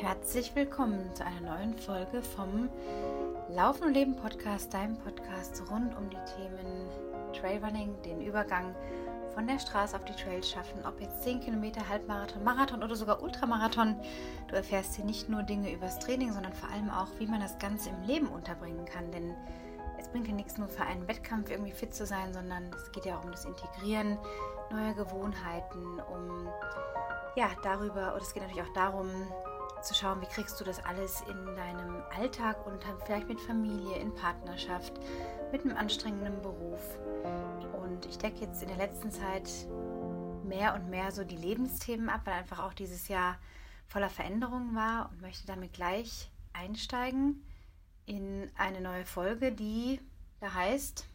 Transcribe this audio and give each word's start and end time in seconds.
Herzlich 0.00 0.56
willkommen 0.56 1.14
zu 1.14 1.26
einer 1.26 1.42
neuen 1.42 1.76
Folge 1.76 2.22
vom 2.22 2.70
Laufen 3.50 3.84
und 3.84 3.92
Leben 3.92 4.16
Podcast, 4.16 4.72
deinem 4.72 4.96
Podcast 4.96 5.62
rund 5.70 5.94
um 5.94 6.08
die 6.08 6.16
Themen 6.16 6.88
Trailrunning, 7.38 8.00
den 8.00 8.22
Übergang 8.22 8.74
von 9.34 9.46
der 9.46 9.58
Straße 9.58 9.94
auf 9.94 10.02
die 10.06 10.14
Trails 10.14 10.48
schaffen, 10.48 10.86
ob 10.86 10.98
jetzt 11.02 11.22
10 11.24 11.40
Kilometer, 11.40 11.86
Halbmarathon, 11.86 12.42
Marathon 12.42 12.82
oder 12.82 12.96
sogar 12.96 13.22
Ultramarathon. 13.22 13.94
Du 14.48 14.56
erfährst 14.56 14.94
hier 14.94 15.04
nicht 15.04 15.28
nur 15.28 15.42
Dinge 15.42 15.70
übers 15.70 15.98
Training, 15.98 16.32
sondern 16.32 16.54
vor 16.54 16.70
allem 16.70 16.88
auch, 16.88 17.08
wie 17.18 17.26
man 17.26 17.40
das 17.40 17.58
Ganze 17.58 17.90
im 17.90 18.02
Leben 18.04 18.28
unterbringen 18.28 18.86
kann. 18.86 19.12
Denn 19.12 19.34
es 19.98 20.08
bringt 20.08 20.28
ja 20.28 20.32
nichts 20.32 20.56
nur 20.56 20.68
für 20.68 20.84
einen 20.84 21.06
Wettkampf 21.08 21.50
irgendwie 21.50 21.72
fit 21.72 21.94
zu 21.94 22.06
sein, 22.06 22.32
sondern 22.32 22.70
es 22.72 22.90
geht 22.92 23.04
ja 23.04 23.18
auch 23.18 23.24
um 23.24 23.32
das 23.32 23.44
Integrieren 23.44 24.16
neuer 24.70 24.94
Gewohnheiten, 24.94 26.00
um 26.10 26.48
ja 27.36 27.50
darüber, 27.62 28.14
und 28.14 28.22
es 28.22 28.32
geht 28.32 28.42
natürlich 28.42 28.66
auch 28.66 28.72
darum, 28.72 29.10
zu 29.82 29.94
schauen, 29.94 30.20
wie 30.20 30.26
kriegst 30.26 30.60
du 30.60 30.64
das 30.64 30.84
alles 30.84 31.22
in 31.22 31.56
deinem 31.56 32.02
Alltag 32.16 32.66
und 32.66 32.84
vielleicht 33.04 33.28
mit 33.28 33.40
Familie, 33.40 33.96
in 33.96 34.14
Partnerschaft, 34.14 34.92
mit 35.52 35.62
einem 35.62 35.76
anstrengenden 35.76 36.40
Beruf. 36.42 36.98
Und 37.82 38.06
ich 38.06 38.18
decke 38.18 38.40
jetzt 38.40 38.62
in 38.62 38.68
der 38.68 38.76
letzten 38.76 39.10
Zeit 39.10 39.48
mehr 40.44 40.74
und 40.74 40.90
mehr 40.90 41.12
so 41.12 41.24
die 41.24 41.36
Lebensthemen 41.36 42.08
ab, 42.08 42.22
weil 42.24 42.34
einfach 42.34 42.60
auch 42.60 42.74
dieses 42.74 43.08
Jahr 43.08 43.38
voller 43.86 44.10
Veränderungen 44.10 44.74
war 44.74 45.10
und 45.10 45.20
möchte 45.20 45.46
damit 45.46 45.72
gleich 45.72 46.30
einsteigen 46.52 47.44
in 48.06 48.50
eine 48.56 48.80
neue 48.80 49.04
Folge, 49.04 49.52
die 49.52 50.00
da 50.40 50.54
heißt 50.54 51.06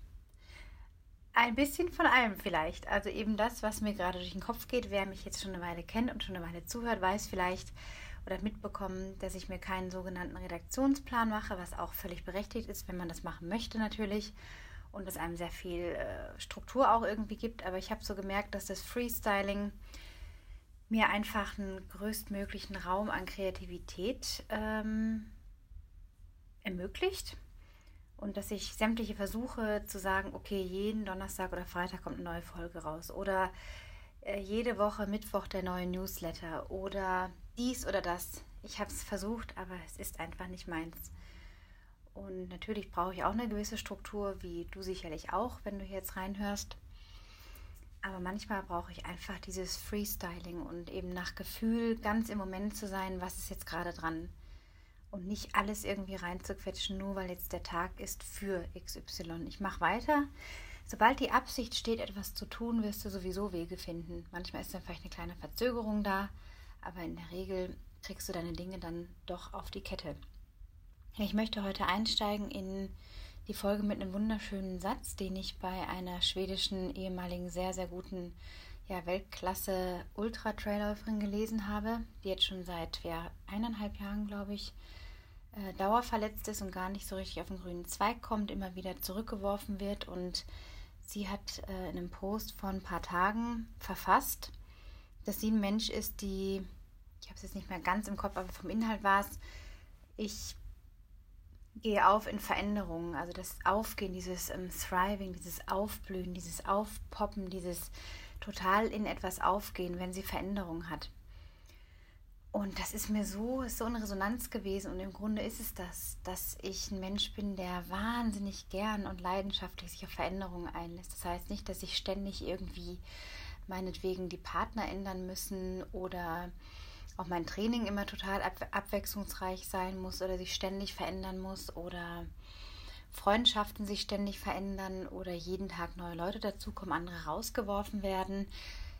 ein 1.33 1.55
bisschen 1.55 1.91
von 1.91 2.05
allem 2.05 2.37
vielleicht. 2.37 2.87
Also 2.87 3.09
eben 3.09 3.35
das, 3.35 3.61
was 3.61 3.81
mir 3.81 3.93
gerade 3.93 4.19
durch 4.19 4.31
den 4.31 4.41
Kopf 4.41 4.67
geht. 4.67 4.89
Wer 4.89 5.05
mich 5.05 5.25
jetzt 5.25 5.41
schon 5.41 5.53
eine 5.53 5.61
Weile 5.61 5.83
kennt 5.83 6.11
und 6.11 6.23
schon 6.23 6.35
eine 6.35 6.45
Weile 6.45 6.65
zuhört, 6.65 7.01
weiß 7.01 7.27
vielleicht, 7.27 7.73
oder 8.25 8.41
mitbekommen, 8.41 9.17
dass 9.19 9.35
ich 9.35 9.49
mir 9.49 9.59
keinen 9.59 9.91
sogenannten 9.91 10.37
Redaktionsplan 10.37 11.29
mache, 11.29 11.57
was 11.57 11.77
auch 11.77 11.93
völlig 11.93 12.23
berechtigt 12.23 12.69
ist, 12.69 12.87
wenn 12.87 12.97
man 12.97 13.07
das 13.07 13.23
machen 13.23 13.47
möchte 13.47 13.77
natürlich 13.77 14.33
und 14.91 15.07
es 15.07 15.17
einem 15.17 15.35
sehr 15.35 15.51
viel 15.51 15.83
äh, 15.83 16.39
Struktur 16.39 16.91
auch 16.91 17.03
irgendwie 17.03 17.35
gibt. 17.35 17.65
Aber 17.65 17.77
ich 17.77 17.91
habe 17.91 18.03
so 18.03 18.15
gemerkt, 18.15 18.55
dass 18.55 18.67
das 18.67 18.81
Freestyling 18.81 19.71
mir 20.89 21.09
einfach 21.09 21.57
einen 21.59 21.87
größtmöglichen 21.89 22.75
Raum 22.75 23.09
an 23.09 23.25
Kreativität 23.25 24.43
ähm, 24.49 25.25
ermöglicht 26.63 27.37
und 28.17 28.37
dass 28.37 28.51
ich 28.51 28.73
sämtliche 28.73 29.15
Versuche 29.15 29.83
zu 29.85 29.99
sagen, 29.99 30.33
okay, 30.33 30.61
jeden 30.61 31.05
Donnerstag 31.05 31.51
oder 31.51 31.65
Freitag 31.65 32.03
kommt 32.03 32.15
eine 32.15 32.23
neue 32.23 32.41
Folge 32.41 32.79
raus 32.79 33.11
oder 33.11 33.51
äh, 34.21 34.39
jede 34.39 34.77
Woche 34.77 35.07
Mittwoch 35.07 35.47
der 35.47 35.63
neue 35.63 35.87
Newsletter 35.87 36.71
oder 36.71 37.31
dies 37.57 37.85
oder 37.85 38.01
das. 38.01 38.43
Ich 38.63 38.79
habe 38.79 38.89
es 38.89 39.03
versucht, 39.03 39.57
aber 39.57 39.75
es 39.85 39.97
ist 39.97 40.19
einfach 40.19 40.47
nicht 40.47 40.67
meins. 40.67 41.11
Und 42.13 42.47
natürlich 42.47 42.89
brauche 42.91 43.13
ich 43.13 43.23
auch 43.23 43.33
eine 43.33 43.47
gewisse 43.47 43.77
Struktur, 43.77 44.41
wie 44.41 44.67
du 44.71 44.81
sicherlich 44.81 45.33
auch, 45.33 45.59
wenn 45.63 45.79
du 45.79 45.85
jetzt 45.85 46.15
reinhörst. 46.15 46.77
Aber 48.01 48.19
manchmal 48.19 48.63
brauche 48.63 48.91
ich 48.91 49.05
einfach 49.05 49.39
dieses 49.39 49.77
Freestyling 49.77 50.61
und 50.61 50.91
eben 50.91 51.09
nach 51.09 51.35
Gefühl 51.35 51.95
ganz 51.97 52.29
im 52.29 52.37
Moment 52.37 52.77
zu 52.77 52.87
sein, 52.87 53.19
was 53.19 53.37
ist 53.37 53.49
jetzt 53.49 53.65
gerade 53.65 53.93
dran. 53.93 54.29
Und 55.11 55.27
nicht 55.27 55.55
alles 55.55 55.83
irgendwie 55.83 56.15
reinzuquetschen, 56.15 56.97
nur 56.97 57.15
weil 57.15 57.29
jetzt 57.29 57.51
der 57.51 57.63
Tag 57.63 57.99
ist 57.99 58.23
für 58.23 58.65
XY. 58.79 59.45
Ich 59.47 59.59
mache 59.59 59.81
weiter. 59.81 60.23
Sobald 60.85 61.19
die 61.19 61.31
Absicht 61.31 61.73
steht, 61.73 61.99
etwas 61.99 62.35
zu 62.35 62.45
tun, 62.45 62.83
wirst 62.83 63.03
du 63.03 63.09
sowieso 63.09 63.51
Wege 63.51 63.75
finden. 63.75 64.25
Manchmal 64.31 64.61
ist 64.61 64.73
dann 64.73 64.81
vielleicht 64.81 65.01
eine 65.01 65.09
kleine 65.09 65.35
Verzögerung 65.37 66.03
da, 66.03 66.29
aber 66.85 67.01
in 67.01 67.15
der 67.15 67.31
Regel 67.31 67.75
kriegst 68.01 68.29
du 68.29 68.33
deine 68.33 68.53
Dinge 68.53 68.79
dann 68.79 69.07
doch 69.25 69.53
auf 69.53 69.71
die 69.71 69.81
Kette. 69.81 70.15
Ich 71.17 71.33
möchte 71.33 71.63
heute 71.63 71.87
einsteigen 71.87 72.51
in 72.51 72.93
die 73.47 73.53
Folge 73.53 73.83
mit 73.83 74.01
einem 74.01 74.13
wunderschönen 74.13 74.79
Satz, 74.79 75.15
den 75.15 75.35
ich 75.35 75.59
bei 75.59 75.87
einer 75.87 76.21
schwedischen 76.21 76.93
ehemaligen 76.95 77.49
sehr, 77.49 77.73
sehr 77.73 77.87
guten 77.87 78.33
ja, 78.87 79.05
Weltklasse 79.05 80.05
Ultra-Trailläuferin 80.15 81.19
gelesen 81.19 81.67
habe, 81.67 82.01
die 82.23 82.29
jetzt 82.29 82.45
schon 82.45 82.63
seit 82.63 83.03
ja, 83.03 83.31
eineinhalb 83.47 83.99
Jahren, 83.99 84.27
glaube 84.27 84.53
ich, 84.53 84.73
äh, 85.53 85.73
dauerverletzt 85.73 86.47
ist 86.47 86.61
und 86.61 86.71
gar 86.71 86.89
nicht 86.89 87.07
so 87.07 87.15
richtig 87.15 87.41
auf 87.41 87.47
den 87.47 87.59
grünen 87.59 87.85
Zweig 87.85 88.21
kommt, 88.21 88.51
immer 88.51 88.75
wieder 88.75 89.01
zurückgeworfen 89.01 89.79
wird. 89.79 90.07
Und 90.07 90.45
sie 91.01 91.29
hat 91.29 91.61
äh, 91.67 91.89
in 91.89 91.97
einem 91.97 92.09
Post 92.09 92.59
vor 92.59 92.69
ein 92.69 92.81
paar 92.81 93.01
Tagen 93.01 93.67
verfasst, 93.79 94.51
dass 95.25 95.39
sie 95.39 95.49
ein 95.49 95.59
Mensch 95.59 95.89
ist, 95.89 96.21
die 96.21 96.63
ich 97.25 97.29
habe 97.31 97.37
es 97.37 97.41
jetzt 97.41 97.55
nicht 97.55 97.69
mehr 97.71 97.79
ganz 97.79 98.07
im 98.07 98.17
Kopf, 98.17 98.37
aber 98.37 98.47
vom 98.49 98.69
Inhalt 98.69 99.03
war 99.03 99.21
es, 99.21 99.39
ich 100.15 100.55
gehe 101.81 102.07
auf 102.07 102.27
in 102.27 102.39
Veränderungen, 102.39 103.15
also 103.15 103.33
das 103.33 103.57
Aufgehen, 103.65 104.13
dieses 104.13 104.51
ähm, 104.51 104.69
Thriving, 104.69 105.33
dieses 105.33 105.67
Aufblühen, 105.67 106.35
dieses 106.35 106.65
Aufpoppen, 106.65 107.49
dieses 107.49 107.89
total 108.41 108.87
in 108.87 109.07
etwas 109.07 109.41
aufgehen, 109.41 109.97
wenn 109.97 110.13
sie 110.13 110.21
Veränderungen 110.21 110.87
hat. 110.89 111.09
Und 112.51 112.79
das 112.79 112.93
ist 112.93 113.09
mir 113.09 113.25
so, 113.25 113.63
ist 113.63 113.79
so 113.79 113.85
eine 113.85 114.01
Resonanz 114.01 114.51
gewesen. 114.51 114.91
Und 114.91 114.99
im 114.99 115.11
Grunde 115.11 115.41
ist 115.41 115.59
es 115.59 115.73
das, 115.73 116.17
dass 116.23 116.57
ich 116.61 116.91
ein 116.91 116.99
Mensch 116.99 117.33
bin, 117.33 117.55
der 117.55 117.89
wahnsinnig 117.89 118.69
gern 118.69 119.07
und 119.07 119.19
leidenschaftlich 119.19 119.91
sich 119.91 120.05
auf 120.05 120.11
Veränderungen 120.11 120.73
einlässt. 120.73 121.11
Das 121.11 121.25
heißt 121.25 121.49
nicht, 121.49 121.67
dass 121.67 121.83
ich 121.83 121.97
ständig 121.97 122.47
irgendwie 122.47 122.99
meinetwegen 123.67 124.29
die 124.29 124.37
Partner 124.37 124.87
ändern 124.87 125.25
müssen 125.25 125.83
oder 125.91 126.49
auch 127.17 127.27
mein 127.27 127.45
Training 127.45 127.85
immer 127.85 128.05
total 128.05 128.41
ab 128.41 128.53
abwechslungsreich 128.71 129.67
sein 129.67 129.97
muss 129.97 130.21
oder 130.21 130.37
sich 130.37 130.53
ständig 130.53 130.93
verändern 130.93 131.39
muss 131.39 131.75
oder 131.75 132.25
Freundschaften 133.11 133.85
sich 133.85 134.01
ständig 134.01 134.39
verändern 134.39 135.07
oder 135.07 135.33
jeden 135.33 135.69
Tag 135.69 135.95
neue 135.95 136.15
Leute 136.15 136.39
dazukommen, 136.39 136.93
andere 136.93 137.25
rausgeworfen 137.25 138.03
werden. 138.03 138.45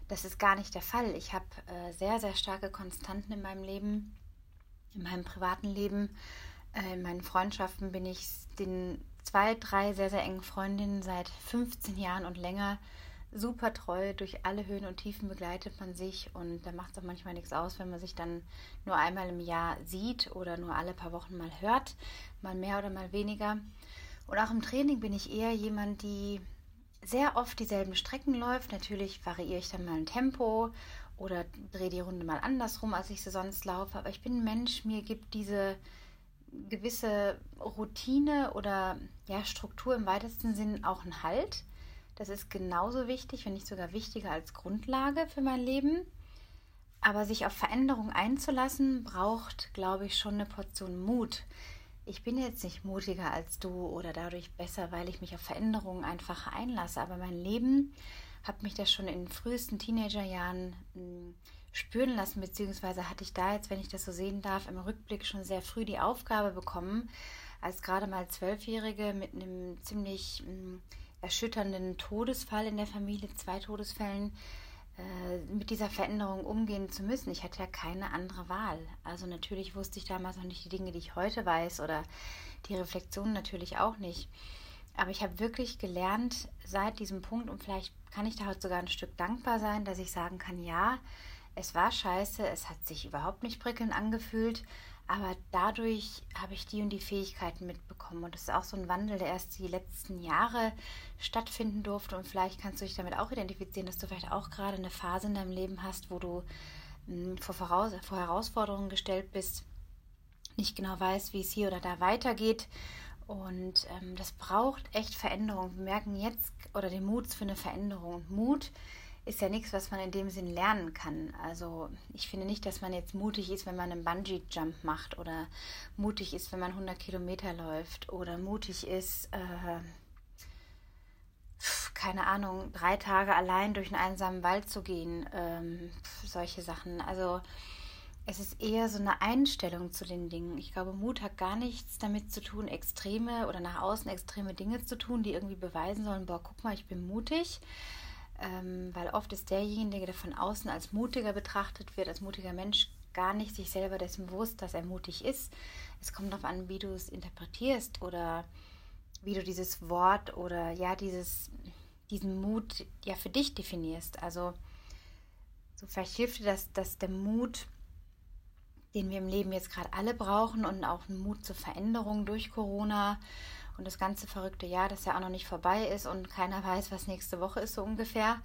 Das 0.08 0.24
ist 0.24 0.40
gar 0.40 0.56
nicht 0.56 0.74
der 0.74 0.82
Fall. 0.82 1.16
Ich 1.16 1.34
habe 1.34 1.46
äh, 1.68 1.92
sehr, 1.94 2.20
sehr 2.20 2.36
starke 2.36 2.70
Konstanten 2.70 3.34
in 3.34 3.42
meinem 3.42 3.64
Leben, 3.64 4.16
in 4.94 5.04
meinem 5.04 5.24
privaten 5.24 5.68
Leben. 5.68 6.16
Äh, 6.74 6.94
in 6.94 7.02
meinen 7.02 7.22
Freundschaften 7.22 7.92
bin 7.92 8.06
ich 8.06 8.28
den 8.58 9.04
zwei, 9.24 9.56
drei 9.56 9.94
sehr, 9.94 10.10
sehr 10.10 10.24
engen 10.24 10.44
Freundinnen 10.44 11.02
seit 11.02 11.28
15 11.48 11.98
Jahren 11.98 12.26
und 12.26 12.38
länger 12.38 12.78
super 13.36 13.74
treu. 13.74 14.14
Durch 14.14 14.46
alle 14.46 14.66
Höhen 14.66 14.86
und 14.86 14.98
Tiefen 14.98 15.30
begleitet 15.30 15.80
man 15.80 15.94
sich 15.94 16.30
und 16.34 16.66
da 16.66 16.72
macht 16.72 16.92
es 16.92 16.98
auch 16.98 17.04
manchmal 17.04 17.34
nichts 17.34 17.54
aus, 17.54 17.78
wenn 17.80 17.90
man 17.90 18.00
sich 18.00 18.16
dann 18.16 18.42
nur 18.86 18.96
einmal 18.96 19.30
im 19.30 19.40
Jahr 19.40 19.78
sieht 19.86 20.36
oder 20.36 20.58
nur 20.58 20.74
alle 20.76 20.94
paar 20.94 21.12
Wochen 21.12 21.38
mal 21.38 21.52
hört, 21.60 21.96
mal 22.42 22.56
mehr 22.56 22.80
oder 22.80 22.90
mal 22.90 23.12
weniger. 23.12 23.58
Und 24.28 24.38
auch 24.40 24.50
im 24.50 24.62
Training 24.62 25.00
bin 25.00 25.14
ich 25.14 25.32
eher 25.32 25.52
jemand, 25.54 26.02
die 26.02 26.42
sehr 27.04 27.36
oft 27.36 27.60
dieselben 27.60 27.96
Strecken 27.96 28.34
läuft. 28.34 28.72
Natürlich 28.72 29.24
variiere 29.26 29.60
ich 29.60 29.70
dann 29.70 29.86
mal 29.86 29.96
ein 29.96 30.08
Tempo 30.08 30.72
oder 31.18 31.46
drehe 31.72 31.90
die 31.90 32.00
Runde 32.00 32.26
mal 32.26 32.40
andersrum, 32.40 32.94
als 32.94 33.10
ich 33.10 33.22
sie 33.22 33.32
sonst 33.32 33.66
laufe. 33.66 33.98
Aber 33.98 34.10
ich 34.10 34.22
bin 34.22 34.40
ein 34.40 34.44
Mensch, 34.44 34.86
mir 34.86 35.04
gibt 35.04 35.34
diese 35.34 35.76
gewisse 36.70 37.38
Routine 37.60 38.54
oder 38.54 38.98
ja, 39.28 39.44
Struktur 39.44 39.96
im 39.96 40.06
weitesten 40.06 40.56
Sinn 40.56 40.84
auch 40.84 41.04
einen 41.04 41.24
Halt. 41.24 41.64
Das 42.16 42.30
ist 42.30 42.50
genauso 42.50 43.08
wichtig, 43.08 43.46
wenn 43.46 43.54
nicht 43.54 43.68
sogar 43.68 43.92
wichtiger 43.92 44.32
als 44.32 44.54
Grundlage 44.54 45.28
für 45.28 45.42
mein 45.42 45.60
Leben. 45.60 46.06
Aber 47.02 47.26
sich 47.26 47.46
auf 47.46 47.54
Veränderung 47.54 48.10
einzulassen, 48.10 49.04
braucht, 49.04 49.74
glaube 49.74 50.06
ich, 50.06 50.18
schon 50.18 50.36
eine 50.36 50.46
Portion 50.46 51.04
Mut. 51.04 51.44
Ich 52.06 52.24
bin 52.24 52.38
jetzt 52.38 52.64
nicht 52.64 52.86
mutiger 52.86 53.32
als 53.32 53.60
du 53.60 53.70
oder 53.70 54.14
dadurch 54.14 54.52
besser, 54.54 54.92
weil 54.92 55.10
ich 55.10 55.22
mich 55.22 55.36
auf 55.36 55.42
Veränderungen 55.42 56.06
einfach 56.06 56.48
einlasse. 56.48 57.02
Aber 57.02 57.18
mein 57.18 57.38
Leben 57.38 57.94
hat 58.44 58.64
mich 58.64 58.76
das 58.76 58.92
schon 58.92 59.08
in 59.08 59.26
den 59.26 59.28
frühesten 59.28 59.78
Teenagerjahren 59.78 60.76
hm, 60.94 61.36
spüren 61.74 62.16
lassen, 62.16 62.42
beziehungsweise 62.42 63.10
hatte 63.10 63.24
ich 63.24 63.34
da 63.34 63.54
jetzt, 63.54 63.70
wenn 63.70 63.82
ich 63.82 63.90
das 63.90 64.06
so 64.06 64.12
sehen 64.12 64.42
darf, 64.42 64.70
im 64.70 64.78
Rückblick 64.78 65.26
schon 65.26 65.44
sehr 65.44 65.62
früh 65.62 65.84
die 65.84 66.00
Aufgabe 66.00 66.52
bekommen, 66.52 67.10
als 67.60 67.82
gerade 67.82 68.08
mal 68.08 68.28
Zwölfjährige 68.30 69.14
mit 69.14 69.34
einem 69.34 69.78
ziemlich 69.84 70.44
hm, 70.46 70.82
erschütternden 71.22 71.98
Todesfall 71.98 72.68
in 72.68 72.78
der 72.78 72.88
Familie, 72.88 73.30
zwei 73.36 73.60
Todesfällen, 73.60 74.32
äh, 74.98 75.38
mit 75.52 75.70
dieser 75.72 75.90
Veränderung 75.90 76.46
umgehen 76.46 76.90
zu 76.90 77.04
müssen. 77.04 77.32
Ich 77.32 77.44
hatte 77.44 77.60
ja 77.60 77.68
keine 77.68 78.12
andere 78.12 78.48
Wahl. 78.48 78.80
Also 79.04 79.26
natürlich 79.26 79.76
wusste 79.76 80.00
ich 80.00 80.06
damals 80.06 80.38
noch 80.38 80.46
nicht 80.46 80.64
die 80.64 80.70
Dinge, 80.70 80.92
die 80.92 81.00
ich 81.00 81.16
heute 81.16 81.46
weiß 81.46 81.82
oder 81.82 82.04
die 82.68 82.76
Reflexion 82.76 83.34
natürlich 83.34 83.78
auch 83.78 83.98
nicht. 83.98 84.30
Aber 84.96 85.12
ich 85.12 85.22
habe 85.22 85.40
wirklich 85.40 85.78
gelernt 85.78 86.48
seit 86.64 87.00
diesem 87.00 87.22
Punkt 87.22 87.50
und 87.50 87.62
vielleicht 87.62 87.94
kann 88.12 88.26
ich 88.26 88.38
da 88.38 88.46
heute 88.46 88.62
sogar 88.62 88.80
ein 88.80 88.88
Stück 88.88 89.18
dankbar 89.18 89.60
sein, 89.60 89.84
dass 89.84 90.00
ich 90.00 90.12
sagen 90.12 90.38
kann, 90.38 90.64
ja, 90.64 90.98
es 91.56 91.76
war 91.76 91.92
scheiße, 91.92 92.48
es 92.48 92.70
hat 92.70 92.82
sich 92.86 93.06
überhaupt 93.06 93.44
nicht 93.44 93.60
prickelnd 93.60 93.94
angefühlt, 93.94 94.64
aber 95.08 95.36
dadurch 95.52 96.24
habe 96.40 96.54
ich 96.54 96.66
die 96.66 96.82
und 96.82 96.90
die 96.90 97.00
Fähigkeiten 97.00 97.68
mitbekommen. 97.68 98.24
Und 98.24 98.34
das 98.34 98.44
ist 98.44 98.54
auch 98.54 98.64
so 98.64 98.76
ein 98.76 98.88
Wandel, 98.88 99.20
der 99.20 99.28
erst 99.28 99.60
die 99.60 99.68
letzten 99.68 100.22
Jahre 100.22 100.72
stattfinden 101.20 101.84
durfte. 101.84 102.18
Und 102.18 102.28
vielleicht 102.28 102.60
kannst 102.60 102.82
du 102.82 102.86
dich 102.86 102.96
damit 102.96 103.18
auch 103.18 103.32
identifizieren, 103.32 103.86
dass 103.86 103.98
du 103.98 104.08
vielleicht 104.08 104.32
auch 104.32 104.50
gerade 104.50 104.78
eine 104.78 104.90
Phase 104.90 105.28
in 105.28 105.36
deinem 105.36 105.52
Leben 105.52 105.84
hast, 105.84 106.10
wo 106.10 106.18
du 106.18 106.44
hm, 107.08 107.38
vor, 107.38 107.54
Voraus 107.54 107.94
vor 108.04 108.18
Herausforderungen 108.18 108.90
gestellt 108.90 109.32
bist, 109.32 109.64
nicht 110.58 110.76
genau 110.76 111.00
weiß, 111.00 111.34
wie 111.34 111.42
es 111.42 111.52
hier 111.52 111.68
oder 111.68 111.80
da 111.80 112.00
weitergeht. 112.00 112.68
Und 113.28 113.88
ähm, 113.90 114.16
das 114.16 114.32
braucht 114.32 114.84
echt 114.94 115.14
Veränderung. 115.14 115.76
Wir 115.76 115.84
merken 115.84 116.16
jetzt 116.16 116.52
oder 116.74 116.90
den 116.90 117.06
Mut 117.06 117.28
für 117.28 117.44
eine 117.44 117.56
Veränderung. 117.56 118.16
Und 118.16 118.32
Mut 118.32 118.72
ist 119.26 119.42
ja 119.42 119.50
nichts, 119.50 119.74
was 119.74 119.90
man 119.92 120.00
in 120.00 120.12
dem 120.12 120.30
Sinn 120.30 120.48
lernen 120.48 120.94
kann. 120.94 121.34
Also 121.44 121.90
ich 122.14 122.30
finde 122.30 122.46
nicht, 122.46 122.66
dass 122.66 122.82
man 122.82 122.94
jetzt 122.94 123.16
mutig 123.16 123.52
ist, 123.52 123.66
wenn 123.66 123.76
man 123.76 123.92
einen 123.92 124.04
Bungee-Jump 124.04 124.84
macht 124.84 125.18
oder 125.18 125.48
mutig 125.98 126.34
ist, 126.34 126.52
wenn 126.52 126.60
man 126.60 126.72
100 126.72 127.00
Kilometer 127.00 127.54
läuft 127.54 128.12
oder 128.14 128.38
mutig 128.38 128.88
ist, 128.88 129.26
äh, 129.34 129.80
keine 131.94 132.28
Ahnung, 132.28 132.72
drei 132.72 132.98
Tage 132.98 133.36
allein 133.36 133.74
durch 133.74 133.92
einen 133.92 134.12
einsamen 134.12 134.44
Wald 134.44 134.70
zu 134.70 134.84
gehen. 134.84 135.28
Ähm, 135.34 135.92
solche 136.24 136.62
Sachen. 136.62 137.02
Also 137.02 137.42
es 138.28 138.40
ist 138.40 138.62
eher 138.62 138.90
so 138.90 139.00
eine 139.00 139.22
Einstellung 139.22 139.92
zu 139.92 140.06
den 140.06 140.30
Dingen. 140.30 140.58
Ich 140.58 140.72
glaube, 140.72 140.94
Mut 140.94 141.22
hat 141.22 141.38
gar 141.38 141.56
nichts 141.56 141.98
damit 141.98 142.32
zu 142.32 142.42
tun, 142.42 142.68
extreme 142.68 143.48
oder 143.48 143.60
nach 143.60 143.82
außen 143.82 144.10
extreme 144.10 144.54
Dinge 144.54 144.86
zu 144.86 144.98
tun, 144.98 145.24
die 145.24 145.34
irgendwie 145.34 145.56
beweisen 145.56 146.06
sollen, 146.06 146.26
boah, 146.26 146.42
guck 146.44 146.64
mal, 146.64 146.74
ich 146.74 146.86
bin 146.86 147.08
mutig. 147.08 147.60
Ähm, 148.40 148.94
weil 148.94 149.10
oft 149.10 149.32
ist 149.34 149.50
derjenige, 149.50 150.06
der 150.06 150.16
von 150.16 150.34
außen 150.34 150.70
als 150.70 150.92
mutiger 150.92 151.34
betrachtet 151.34 151.96
wird, 151.96 152.08
als 152.08 152.22
mutiger 152.22 152.54
Mensch, 152.54 152.90
gar 153.14 153.34
nicht 153.34 153.56
sich 153.56 153.70
selber 153.70 153.98
dessen 153.98 154.28
bewusst, 154.28 154.62
dass 154.62 154.74
er 154.74 154.84
mutig 154.84 155.24
ist. 155.24 155.54
Es 156.02 156.12
kommt 156.12 156.34
darauf 156.34 156.44
an, 156.44 156.68
wie 156.68 156.80
du 156.80 156.90
es 156.90 157.08
interpretierst 157.08 158.02
oder 158.02 158.44
wie 159.24 159.34
du 159.34 159.44
dieses 159.44 159.88
Wort 159.90 160.36
oder 160.36 160.72
ja, 160.72 160.98
dieses, 160.98 161.50
diesen 162.10 162.42
Mut 162.42 162.86
ja 163.06 163.16
für 163.16 163.30
dich 163.30 163.56
definierst. 163.56 164.22
Also 164.22 164.54
so 165.76 165.88
vielleicht 165.88 166.16
hilft 166.16 166.40
dir 166.40 166.46
das, 166.46 166.72
dass 166.74 166.98
der 166.98 167.10
Mut 167.10 167.68
den 168.96 169.10
wir 169.10 169.18
im 169.18 169.28
Leben 169.28 169.52
jetzt 169.52 169.72
gerade 169.72 169.92
alle 169.94 170.14
brauchen 170.14 170.66
und 170.66 170.86
auch 170.86 171.08
einen 171.10 171.22
Mut 171.22 171.46
zur 171.46 171.56
Veränderung 171.56 172.26
durch 172.26 172.50
Corona 172.50 173.20
und 173.78 173.86
das 173.86 173.98
ganze 173.98 174.28
verrückte 174.28 174.66
Jahr, 174.66 174.90
das 174.90 175.06
ja 175.06 175.16
auch 175.16 175.20
noch 175.20 175.30
nicht 175.30 175.48
vorbei 175.48 175.88
ist 175.88 176.06
und 176.06 176.30
keiner 176.30 176.64
weiß, 176.66 176.92
was 176.92 177.08
nächste 177.08 177.40
Woche 177.40 177.60
ist 177.62 177.76
so 177.76 177.84
ungefähr, 177.84 178.42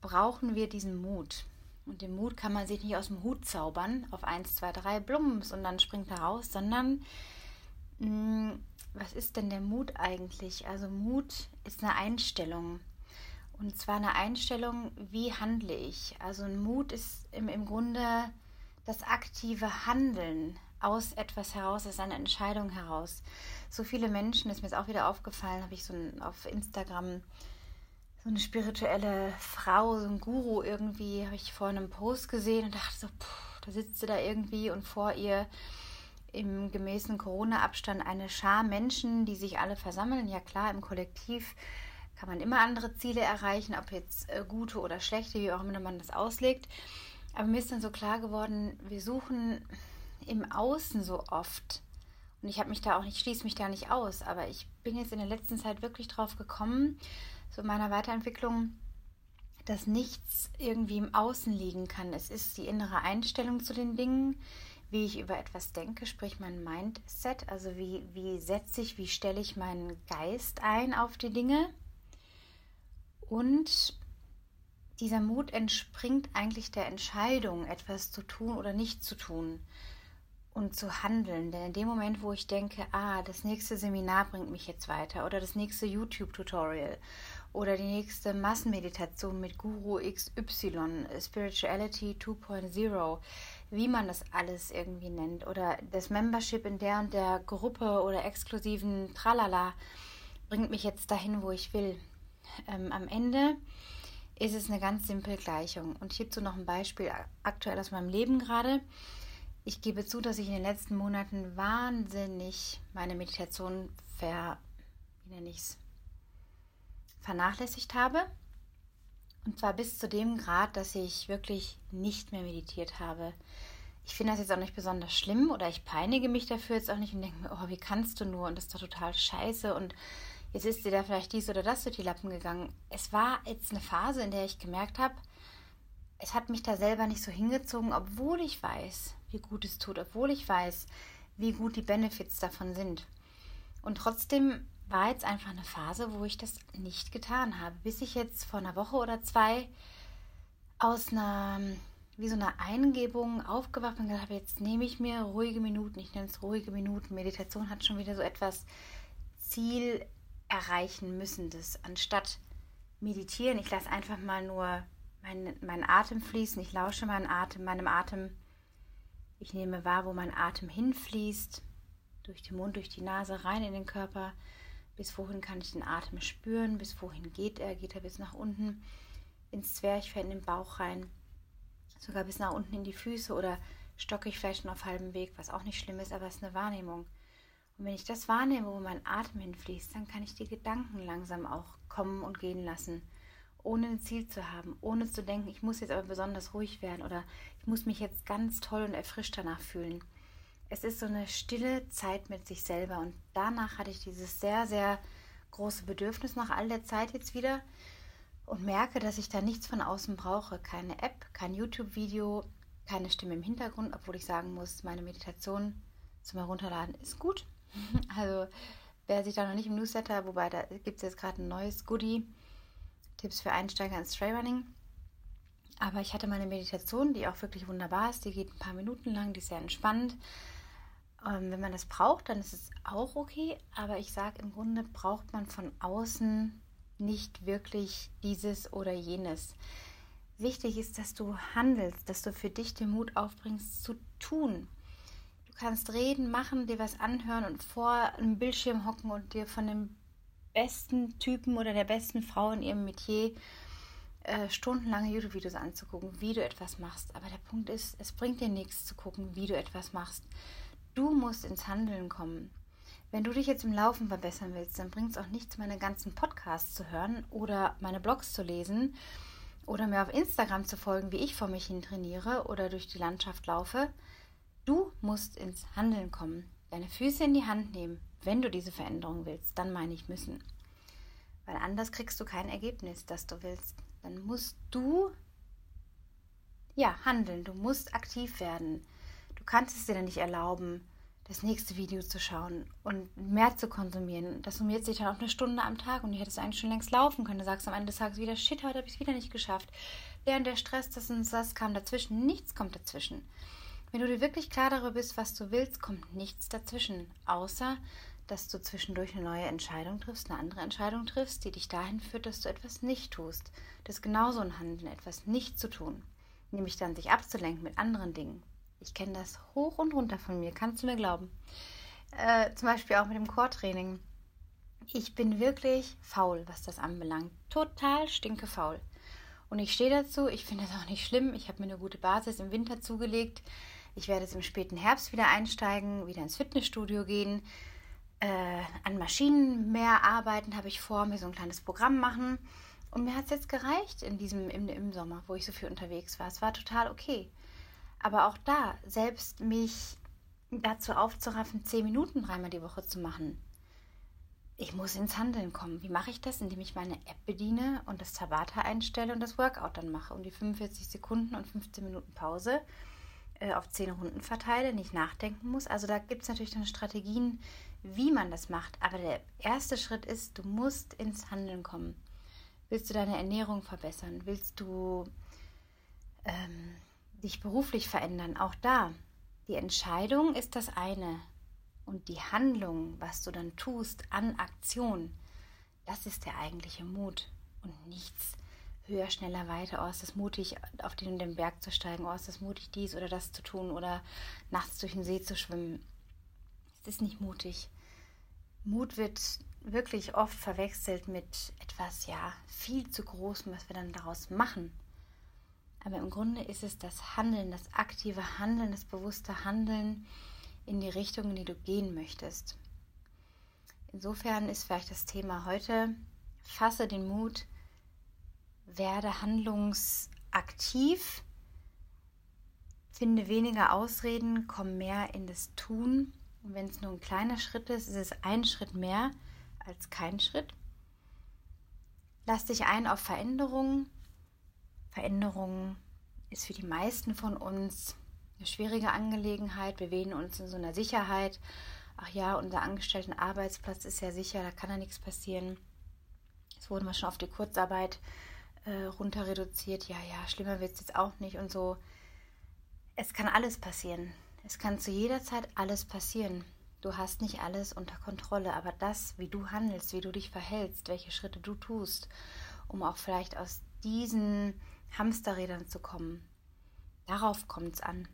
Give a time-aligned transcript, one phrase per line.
[0.00, 1.44] brauchen wir diesen Mut.
[1.84, 5.00] Und den Mut kann man sich nicht aus dem Hut zaubern auf 1, 2, 3
[5.00, 7.02] Blums und dann springt er raus, sondern
[8.94, 10.66] was ist denn der Mut eigentlich?
[10.66, 12.80] Also Mut ist eine Einstellung.
[13.58, 16.16] Und zwar eine Einstellung, wie handle ich?
[16.20, 18.00] Also ein Mut ist im, im Grunde
[18.86, 23.22] das aktive Handeln aus etwas heraus, aus einer Entscheidung heraus.
[23.70, 27.22] So viele Menschen, ist mir jetzt auch wieder aufgefallen, habe ich so ein, auf Instagram
[28.22, 32.74] so eine spirituelle Frau, so ein Guru irgendwie, habe ich vor einem Post gesehen und
[32.74, 35.46] dachte so, pff, da sitzt sie da irgendwie und vor ihr
[36.32, 40.28] im gemäßen Corona-Abstand eine Schar Menschen, die sich alle versammeln.
[40.28, 41.54] Ja klar, im Kollektiv
[42.16, 45.78] kann man immer andere Ziele erreichen, ob jetzt äh, gute oder schlechte, wie auch immer
[45.80, 46.68] man das auslegt.
[47.34, 49.64] Aber mir ist dann so klar geworden, wir suchen
[50.22, 51.82] im Außen so oft.
[52.42, 54.96] Und ich habe mich da auch nicht, schließe mich da nicht aus, aber ich bin
[54.96, 56.98] jetzt in der letzten Zeit wirklich drauf gekommen,
[57.50, 58.72] so in meiner Weiterentwicklung,
[59.64, 62.12] dass nichts irgendwie im Außen liegen kann.
[62.12, 64.40] Es ist die innere Einstellung zu den Dingen,
[64.90, 69.40] wie ich über etwas denke, sprich mein Mindset, also wie, wie setze ich, wie stelle
[69.40, 71.72] ich meinen Geist ein auf die Dinge.
[73.28, 73.96] Und
[75.00, 79.60] dieser Mut entspringt eigentlich der Entscheidung, etwas zu tun oder nicht zu tun
[80.54, 81.50] und zu handeln.
[81.50, 85.24] Denn in dem Moment, wo ich denke, ah, das nächste Seminar bringt mich jetzt weiter
[85.24, 86.98] oder das nächste YouTube-Tutorial
[87.52, 93.18] oder die nächste Massenmeditation mit Guru XY, Spirituality 2.0,
[93.70, 98.24] wie man das alles irgendwie nennt, oder das Membership in der und der Gruppe oder
[98.24, 99.74] exklusiven Tralala,
[100.48, 101.98] bringt mich jetzt dahin, wo ich will.
[102.68, 103.56] Ähm, am Ende
[104.38, 105.96] ist es eine ganz simple Gleichung.
[106.00, 107.10] Und hierzu noch ein Beispiel
[107.42, 108.80] aktuell aus meinem Leben gerade.
[109.64, 114.58] Ich gebe zu, dass ich in den letzten Monaten wahnsinnig meine Meditation ver,
[115.24, 115.78] wie nenne ich's,
[117.20, 118.26] vernachlässigt habe.
[119.46, 123.32] Und zwar bis zu dem Grad, dass ich wirklich nicht mehr meditiert habe.
[124.04, 126.96] Ich finde das jetzt auch nicht besonders schlimm oder ich peinige mich dafür jetzt auch
[126.96, 129.74] nicht und denke mir, oh, wie kannst du nur und das ist doch total scheiße
[129.74, 129.94] und
[130.52, 132.72] jetzt ist dir da vielleicht dies oder das durch die Lappen gegangen.
[132.90, 135.14] Es war jetzt eine Phase, in der ich gemerkt habe,
[136.22, 139.98] es hat mich da selber nicht so hingezogen, obwohl ich weiß, wie gut es tut,
[139.98, 140.86] obwohl ich weiß,
[141.36, 143.06] wie gut die Benefits davon sind.
[143.82, 148.14] Und trotzdem war jetzt einfach eine Phase, wo ich das nicht getan habe, bis ich
[148.14, 149.68] jetzt vor einer Woche oder zwei
[150.78, 151.60] aus einer,
[152.16, 156.28] wie so einer Eingebung aufgewacht und habe, jetzt nehme ich mir ruhige Minuten, ich nenne
[156.28, 157.16] es ruhige Minuten.
[157.16, 158.64] Meditation hat schon wieder so etwas
[159.40, 160.06] Ziel
[160.48, 162.38] erreichen müssen, das anstatt
[163.00, 164.84] meditieren, ich lasse einfach mal nur
[165.22, 168.36] meinen mein Atem fließen, ich lausche meinen Atem, meinem Atem.
[169.38, 171.62] Ich nehme wahr, wo mein Atem hinfließt,
[172.24, 174.32] durch den Mund, durch die Nase, rein in den Körper.
[174.96, 176.78] Bis wohin kann ich den Atem spüren?
[176.78, 177.74] Bis wohin geht er?
[177.74, 178.84] Geht er bis nach unten
[179.50, 181.10] ins Zwerchfell, in den Bauch rein?
[181.98, 183.58] Sogar bis nach unten in die Füße oder
[183.96, 186.44] stocke ich vielleicht noch auf halbem Weg, was auch nicht schlimm ist, aber es ist
[186.44, 187.06] eine Wahrnehmung.
[187.78, 191.46] Und wenn ich das wahrnehme, wo mein Atem hinfließt, dann kann ich die Gedanken langsam
[191.46, 193.02] auch kommen und gehen lassen,
[193.62, 197.02] ohne ein Ziel zu haben, ohne zu denken, ich muss jetzt aber besonders ruhig werden
[197.02, 197.24] oder
[197.60, 200.02] ich muss mich jetzt ganz toll und erfrischt danach fühlen.
[200.68, 204.66] Es ist so eine stille Zeit mit sich selber und danach hatte ich dieses sehr,
[204.66, 204.98] sehr
[205.50, 207.60] große Bedürfnis nach all der Zeit jetzt wieder
[208.46, 210.58] und merke, dass ich da nichts von außen brauche.
[210.58, 212.44] Keine App, kein YouTube-Video,
[212.86, 215.80] keine Stimme im Hintergrund, obwohl ich sagen muss, meine Meditation
[216.22, 217.46] zum Herunterladen ist gut.
[218.16, 218.50] Also
[219.06, 221.84] wer sich da noch nicht im Newsletter, wobei da gibt es jetzt gerade ein neues
[221.84, 222.26] Goodie,
[223.22, 224.66] Tipps für Einsteiger ins Trailrunning.
[225.78, 228.24] Aber ich hatte meine Meditation, die auch wirklich wunderbar ist.
[228.24, 230.16] Die geht ein paar Minuten lang, die ist sehr entspannt.
[231.24, 233.56] Ähm, wenn man das braucht, dann ist es auch okay.
[233.76, 236.60] Aber ich sage, im Grunde braucht man von außen
[236.98, 239.54] nicht wirklich dieses oder jenes.
[240.38, 244.66] Wichtig ist, dass du handelst, dass du für dich den Mut aufbringst zu tun.
[245.46, 249.68] Du kannst reden, machen, dir was anhören und vor einem Bildschirm hocken und dir von
[249.68, 249.94] dem
[250.52, 253.32] besten Typen oder der besten Frau in ihrem Metier
[254.24, 257.14] äh, stundenlange YouTube-Videos anzugucken, wie du etwas machst.
[257.14, 260.24] Aber der Punkt ist, es bringt dir nichts zu gucken, wie du etwas machst.
[260.94, 262.50] Du musst ins Handeln kommen.
[263.10, 266.14] Wenn du dich jetzt im Laufen verbessern willst, dann bringt es auch nichts, meine ganzen
[266.14, 268.94] Podcasts zu hören oder meine Blogs zu lesen
[269.66, 272.98] oder mir auf Instagram zu folgen, wie ich vor mich hin trainiere oder durch die
[272.98, 273.88] Landschaft laufe.
[274.64, 279.26] Du musst ins Handeln kommen, deine Füße in die Hand nehmen, wenn du diese Veränderung
[279.26, 279.56] willst.
[279.56, 280.42] Dann meine ich müssen.
[281.46, 283.74] Weil anders kriegst du kein Ergebnis, das du willst.
[284.02, 285.10] Dann musst du
[286.74, 288.84] ja handeln, du musst aktiv werden.
[289.34, 290.86] Du kannst es dir dann nicht erlauben,
[291.24, 294.42] das nächste Video zu schauen und mehr zu konsumieren.
[294.42, 296.90] Das summiert sich dann auf eine Stunde am Tag und du hättest eigentlich schon längst
[296.90, 297.38] laufen können.
[297.38, 299.68] Du sagst am Ende des Tages wieder, shit, heute habe ich es wieder nicht geschafft.
[300.24, 302.26] Und der Stress, das und das kam dazwischen.
[302.26, 303.22] Nichts kommt dazwischen.
[303.90, 307.06] Wenn du dir wirklich klar darüber bist, was du willst, kommt nichts dazwischen.
[307.26, 307.76] Außer,
[308.32, 312.24] dass du zwischendurch eine neue Entscheidung triffst, eine andere Entscheidung triffst, die dich dahin führt,
[312.24, 313.52] dass du etwas nicht tust.
[313.84, 316.02] Das ist genauso ein Handeln, etwas nicht zu tun.
[316.50, 318.42] Nämlich dann sich abzulenken mit anderen Dingen.
[318.80, 321.30] Ich kenne das hoch und runter von mir, kannst du mir glauben.
[322.16, 324.00] Äh, zum Beispiel auch mit dem Chortraining.
[324.94, 327.30] Ich bin wirklich faul, was das anbelangt.
[327.50, 328.80] Total stinke faul.
[329.50, 331.34] Und ich stehe dazu, ich finde das auch nicht schlimm.
[331.34, 333.42] Ich habe mir eine gute Basis im Winter zugelegt.
[333.94, 337.42] Ich werde jetzt im späten Herbst wieder einsteigen, wieder ins Fitnessstudio gehen.
[338.22, 342.38] Äh, an Maschinen mehr arbeiten habe ich vor, mir so ein kleines Programm machen.
[342.92, 345.68] Und mir hat es jetzt gereicht in diesem, im, im Sommer, wo ich so viel
[345.68, 346.28] unterwegs war.
[346.28, 347.28] Es war total okay.
[347.98, 349.96] Aber auch da, selbst mich
[350.52, 353.42] dazu aufzuraffen, zehn Minuten dreimal die Woche zu machen.
[354.56, 355.82] Ich muss ins Handeln kommen.
[355.82, 356.40] Wie mache ich das?
[356.40, 360.22] Indem ich meine App bediene und das Tabata einstelle und das Workout dann mache und
[360.22, 362.60] die 45 Sekunden und 15 Minuten Pause
[363.40, 365.66] äh, auf 10 Runden verteile, nicht nachdenken muss.
[365.66, 367.40] Also da gibt es natürlich dann Strategien,
[367.82, 368.76] wie man das macht.
[368.80, 371.94] Aber der erste Schritt ist, du musst ins Handeln kommen.
[372.68, 374.22] Willst du deine Ernährung verbessern?
[374.24, 375.04] Willst du
[376.24, 376.76] ähm,
[377.22, 378.92] dich beruflich verändern, auch da.
[379.48, 381.20] Die Entscheidung ist das eine
[381.84, 385.12] und die Handlung, was du dann tust an Aktion,
[385.86, 387.28] das ist der eigentliche Mut
[387.62, 388.32] und nichts
[388.86, 389.84] höher, schneller, weiter.
[389.84, 392.04] Oh, ist das mutig, auf den, den Berg zu steigen?
[392.04, 394.02] Oh, ist das mutig, dies oder das zu tun oder
[394.50, 395.84] nachts durch den See zu schwimmen?
[396.82, 397.68] Es ist nicht mutig.
[398.64, 399.20] Mut wird
[399.60, 404.72] wirklich oft verwechselt mit etwas, ja, viel zu großem, was wir dann daraus machen.
[405.84, 410.06] Aber im Grunde ist es das Handeln, das aktive Handeln, das bewusste Handeln
[410.66, 412.56] in die Richtung, in die du gehen möchtest.
[413.92, 415.94] Insofern ist vielleicht das Thema heute,
[416.42, 417.46] fasse den Mut,
[418.66, 421.22] werde handlungsaktiv,
[422.90, 426.12] finde weniger Ausreden, komm mehr in das Tun.
[426.42, 429.10] Und wenn es nur ein kleiner Schritt ist, ist es ein Schritt mehr
[429.64, 430.52] als kein Schritt.
[432.26, 433.90] Lass dich ein auf Veränderungen,
[434.90, 435.76] Veränderung
[436.30, 437.96] ist für die meisten von uns
[438.38, 439.80] eine schwierige Angelegenheit.
[439.80, 441.40] Wir wählen uns in so einer Sicherheit.
[441.96, 445.58] Ach ja, unser angestellten Arbeitsplatz ist ja sicher, da kann ja nichts passieren.
[446.58, 447.98] Es wurde mal schon auf die Kurzarbeit
[448.64, 449.88] äh, runter reduziert.
[449.88, 451.76] Ja, ja, schlimmer wird es jetzt auch nicht und so.
[452.96, 454.12] Es kann alles passieren.
[454.44, 456.44] Es kann zu jeder Zeit alles passieren.
[456.80, 460.88] Du hast nicht alles unter Kontrolle, aber das, wie du handelst, wie du dich verhältst,
[460.88, 462.08] welche Schritte du tust,
[462.66, 464.60] um auch vielleicht aus diesen
[464.98, 466.22] Hamsterrädern zu kommen.
[467.06, 468.08] Darauf kommt es an.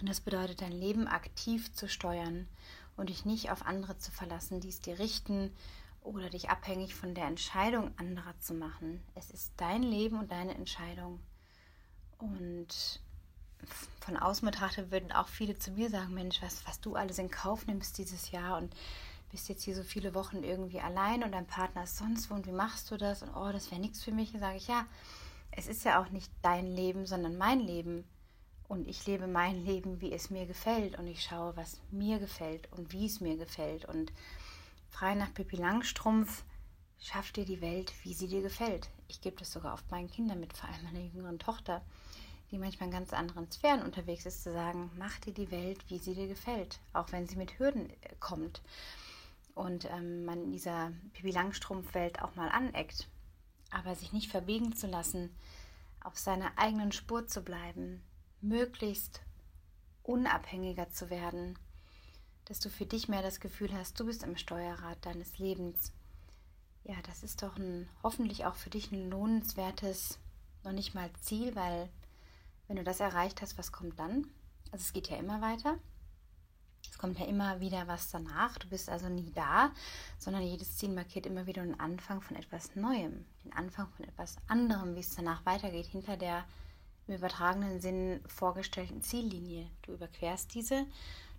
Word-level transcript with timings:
Und 0.00 0.08
das 0.08 0.20
bedeutet, 0.20 0.62
dein 0.62 0.72
Leben 0.72 1.06
aktiv 1.08 1.74
zu 1.74 1.88
steuern 1.88 2.48
und 2.96 3.10
dich 3.10 3.24
nicht 3.24 3.50
auf 3.50 3.66
andere 3.66 3.98
zu 3.98 4.10
verlassen, 4.10 4.60
die 4.60 4.68
es 4.68 4.80
dir 4.80 4.98
richten 4.98 5.52
oder 6.00 6.30
dich 6.30 6.48
abhängig 6.48 6.94
von 6.94 7.14
der 7.14 7.26
Entscheidung 7.26 7.92
anderer 7.98 8.38
zu 8.38 8.54
machen. 8.54 9.02
Es 9.14 9.30
ist 9.30 9.52
dein 9.58 9.82
Leben 9.82 10.18
und 10.18 10.32
deine 10.32 10.54
Entscheidung. 10.54 11.20
Und 12.18 13.00
von 14.00 14.16
außen 14.16 14.46
betrachtet 14.46 14.90
würden 14.90 15.12
auch 15.12 15.28
viele 15.28 15.58
zu 15.58 15.70
mir 15.70 15.90
sagen, 15.90 16.14
Mensch, 16.14 16.40
was, 16.42 16.66
was 16.66 16.80
du 16.80 16.94
alles 16.94 17.18
in 17.18 17.30
Kauf 17.30 17.66
nimmst 17.66 17.98
dieses 17.98 18.30
Jahr 18.30 18.58
und 18.58 18.74
bist 19.30 19.48
jetzt 19.48 19.64
hier 19.64 19.74
so 19.74 19.82
viele 19.82 20.14
Wochen 20.14 20.42
irgendwie 20.42 20.80
allein 20.80 21.22
und 21.22 21.32
dein 21.32 21.46
Partner 21.46 21.84
ist 21.84 21.98
sonst 21.98 22.30
wo 22.30 22.34
und 22.34 22.46
wie 22.46 22.52
machst 22.52 22.90
du 22.90 22.96
das? 22.96 23.22
Und 23.22 23.34
oh, 23.34 23.52
das 23.52 23.70
wäre 23.70 23.80
nichts 23.80 24.02
für 24.02 24.12
mich. 24.12 24.32
Und 24.32 24.40
sage 24.40 24.56
ich, 24.56 24.68
ja, 24.68 24.86
es 25.50 25.66
ist 25.66 25.84
ja 25.84 26.00
auch 26.00 26.10
nicht 26.10 26.30
dein 26.42 26.66
Leben, 26.66 27.06
sondern 27.06 27.36
mein 27.36 27.60
Leben. 27.60 28.04
Und 28.68 28.88
ich 28.88 29.06
lebe 29.06 29.26
mein 29.26 29.64
Leben, 29.66 30.00
wie 30.00 30.12
es 30.12 30.30
mir 30.30 30.46
gefällt. 30.46 30.98
Und 30.98 31.06
ich 31.06 31.22
schaue, 31.22 31.56
was 31.56 31.80
mir 31.90 32.18
gefällt 32.18 32.72
und 32.72 32.92
wie 32.92 33.06
es 33.06 33.20
mir 33.20 33.36
gefällt. 33.36 33.84
Und 33.84 34.12
frei 34.88 35.14
nach 35.14 35.32
Pippi 35.34 35.56
Langstrumpf, 35.56 36.44
schaff 36.98 37.32
dir 37.32 37.44
die 37.44 37.60
Welt, 37.60 37.92
wie 38.02 38.14
sie 38.14 38.28
dir 38.28 38.42
gefällt. 38.42 38.88
Ich 39.08 39.20
gebe 39.20 39.36
das 39.36 39.52
sogar 39.52 39.74
oft 39.74 39.90
meinen 39.90 40.10
Kindern 40.10 40.40
mit, 40.40 40.52
vor 40.52 40.68
allem 40.68 40.84
meiner 40.84 41.00
jüngeren 41.00 41.38
Tochter, 41.38 41.82
die 42.50 42.58
manchmal 42.58 42.88
in 42.88 42.94
ganz 42.94 43.12
anderen 43.12 43.50
Sphären 43.50 43.82
unterwegs 43.82 44.26
ist, 44.26 44.42
zu 44.42 44.52
sagen, 44.52 44.90
mach 44.96 45.18
dir 45.18 45.34
die 45.34 45.50
Welt, 45.50 45.78
wie 45.88 45.98
sie 45.98 46.14
dir 46.14 46.28
gefällt. 46.28 46.78
Auch 46.92 47.12
wenn 47.12 47.26
sie 47.26 47.36
mit 47.36 47.58
Hürden 47.58 47.90
äh, 47.90 48.14
kommt. 48.20 48.62
Und 49.54 49.86
ähm, 49.90 50.24
man 50.24 50.44
in 50.44 50.52
dieser 50.52 50.92
Pippi 51.12 51.30
Langstrumpf-Welt 51.32 52.22
auch 52.22 52.34
mal 52.36 52.48
aneckt 52.48 53.08
aber 53.70 53.94
sich 53.94 54.12
nicht 54.12 54.30
verbiegen 54.30 54.74
zu 54.74 54.86
lassen 54.86 55.30
auf 56.02 56.18
seiner 56.18 56.56
eigenen 56.56 56.92
Spur 56.92 57.26
zu 57.26 57.42
bleiben, 57.42 58.02
möglichst 58.40 59.20
unabhängiger 60.02 60.88
zu 60.90 61.10
werden, 61.10 61.58
dass 62.46 62.60
du 62.60 62.70
für 62.70 62.86
dich 62.86 63.08
mehr 63.08 63.22
das 63.22 63.40
Gefühl 63.40 63.72
hast, 63.72 64.00
du 64.00 64.06
bist 64.06 64.22
im 64.22 64.36
Steuerrad 64.36 65.04
deines 65.04 65.38
Lebens. 65.38 65.92
Ja, 66.84 66.94
das 67.06 67.22
ist 67.22 67.42
doch 67.42 67.56
ein 67.56 67.88
hoffentlich 68.02 68.46
auch 68.46 68.54
für 68.54 68.70
dich 68.70 68.90
ein 68.90 69.10
lohnenswertes, 69.10 70.18
noch 70.64 70.72
nicht 70.72 70.94
mal 70.94 71.10
Ziel, 71.20 71.54
weil 71.54 71.90
wenn 72.68 72.76
du 72.76 72.84
das 72.84 73.00
erreicht 73.00 73.42
hast, 73.42 73.58
was 73.58 73.72
kommt 73.72 73.98
dann? 73.98 74.26
Also 74.70 74.84
es 74.84 74.92
geht 74.92 75.08
ja 75.08 75.16
immer 75.16 75.40
weiter. 75.40 75.78
Es 76.88 76.98
kommt 76.98 77.18
ja 77.18 77.26
immer 77.26 77.60
wieder 77.60 77.88
was 77.88 78.10
danach. 78.10 78.58
Du 78.58 78.68
bist 78.68 78.88
also 78.88 79.08
nie 79.08 79.32
da, 79.32 79.72
sondern 80.18 80.42
jedes 80.42 80.76
Ziel 80.76 80.90
markiert 80.90 81.26
immer 81.26 81.46
wieder 81.46 81.62
den 81.62 81.80
Anfang 81.80 82.20
von 82.20 82.36
etwas 82.36 82.76
Neuem, 82.76 83.24
den 83.44 83.52
Anfang 83.52 83.88
von 83.88 84.06
etwas 84.06 84.36
anderem, 84.46 84.94
wie 84.94 85.00
es 85.00 85.14
danach 85.14 85.44
weitergeht, 85.44 85.86
hinter 85.86 86.16
der 86.16 86.44
im 87.06 87.14
übertragenen 87.14 87.80
Sinn 87.80 88.20
vorgestellten 88.26 89.02
Ziellinie. 89.02 89.70
Du 89.82 89.94
überquerst 89.94 90.54
diese, 90.54 90.86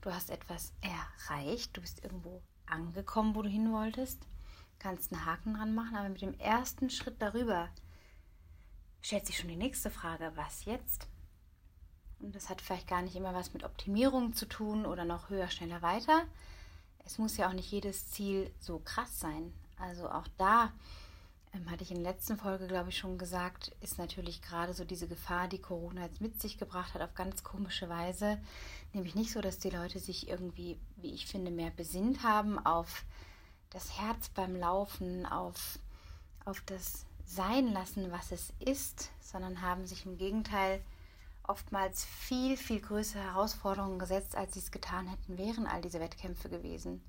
du 0.01 0.11
hast 0.11 0.31
etwas 0.31 0.73
erreicht, 0.81 1.77
du 1.77 1.81
bist 1.81 2.03
irgendwo 2.03 2.41
angekommen, 2.65 3.35
wo 3.35 3.41
du 3.43 3.49
hin 3.49 3.71
wolltest, 3.71 4.27
kannst 4.79 5.13
einen 5.13 5.25
Haken 5.25 5.53
dran 5.53 5.75
machen, 5.75 5.95
aber 5.95 6.09
mit 6.09 6.21
dem 6.21 6.33
ersten 6.39 6.89
Schritt 6.89 7.21
darüber 7.21 7.69
stellt 9.01 9.27
sich 9.27 9.37
schon 9.37 9.49
die 9.49 9.55
nächste 9.55 9.89
Frage, 9.89 10.31
was 10.35 10.65
jetzt? 10.65 11.07
Und 12.19 12.35
das 12.35 12.49
hat 12.49 12.61
vielleicht 12.61 12.87
gar 12.87 13.01
nicht 13.01 13.15
immer 13.15 13.33
was 13.33 13.53
mit 13.53 13.63
Optimierung 13.63 14.33
zu 14.33 14.45
tun 14.45 14.85
oder 14.85 15.05
noch 15.05 15.29
höher, 15.29 15.49
schneller, 15.49 15.81
weiter. 15.81 16.25
Es 17.05 17.17
muss 17.17 17.37
ja 17.37 17.47
auch 17.47 17.53
nicht 17.53 17.71
jedes 17.71 18.09
Ziel 18.11 18.51
so 18.59 18.79
krass 18.79 19.19
sein. 19.19 19.53
Also 19.77 20.09
auch 20.09 20.27
da, 20.37 20.71
ähm, 21.53 21.69
hatte 21.69 21.83
ich 21.83 21.91
in 21.91 22.03
der 22.03 22.13
letzten 22.13 22.37
Folge, 22.37 22.67
glaube 22.67 22.89
ich, 22.89 22.97
schon 22.97 23.17
gesagt, 23.17 23.71
ist 23.81 23.97
natürlich 23.97 24.41
gerade 24.41 24.73
so 24.73 24.83
diese 24.83 25.07
Gefahr, 25.07 25.47
die 25.47 25.61
Corona 25.61 26.03
jetzt 26.03 26.21
mit 26.21 26.39
sich 26.39 26.57
gebracht 26.57 26.93
hat, 26.93 27.01
auf 27.01 27.15
ganz 27.15 27.43
komische 27.43 27.89
Weise. 27.89 28.39
Nämlich 28.93 29.15
nicht 29.15 29.31
so, 29.31 29.41
dass 29.41 29.57
die 29.57 29.69
Leute 29.69 29.99
sich 29.99 30.29
irgendwie, 30.29 30.77
wie 30.97 31.13
ich 31.13 31.25
finde, 31.25 31.51
mehr 31.51 31.71
besinnt 31.71 32.23
haben 32.23 32.63
auf 32.63 33.03
das 33.71 33.99
Herz 33.99 34.29
beim 34.29 34.55
Laufen, 34.55 35.25
auf, 35.25 35.79
auf 36.45 36.61
das 36.65 37.05
Sein 37.25 37.71
lassen, 37.71 38.11
was 38.11 38.31
es 38.31 38.53
ist, 38.59 39.11
sondern 39.21 39.61
haben 39.61 39.85
sich 39.85 40.05
im 40.05 40.17
Gegenteil 40.17 40.81
oftmals 41.49 42.05
viel, 42.05 42.55
viel 42.55 42.79
größere 42.79 43.23
Herausforderungen 43.23 43.99
gesetzt, 43.99 44.35
als 44.35 44.53
sie 44.53 44.59
es 44.59 44.71
getan 44.71 45.07
hätten, 45.07 45.37
wären 45.37 45.65
all 45.65 45.81
diese 45.81 45.99
Wettkämpfe 45.99 46.47
gewesen. 46.47 47.01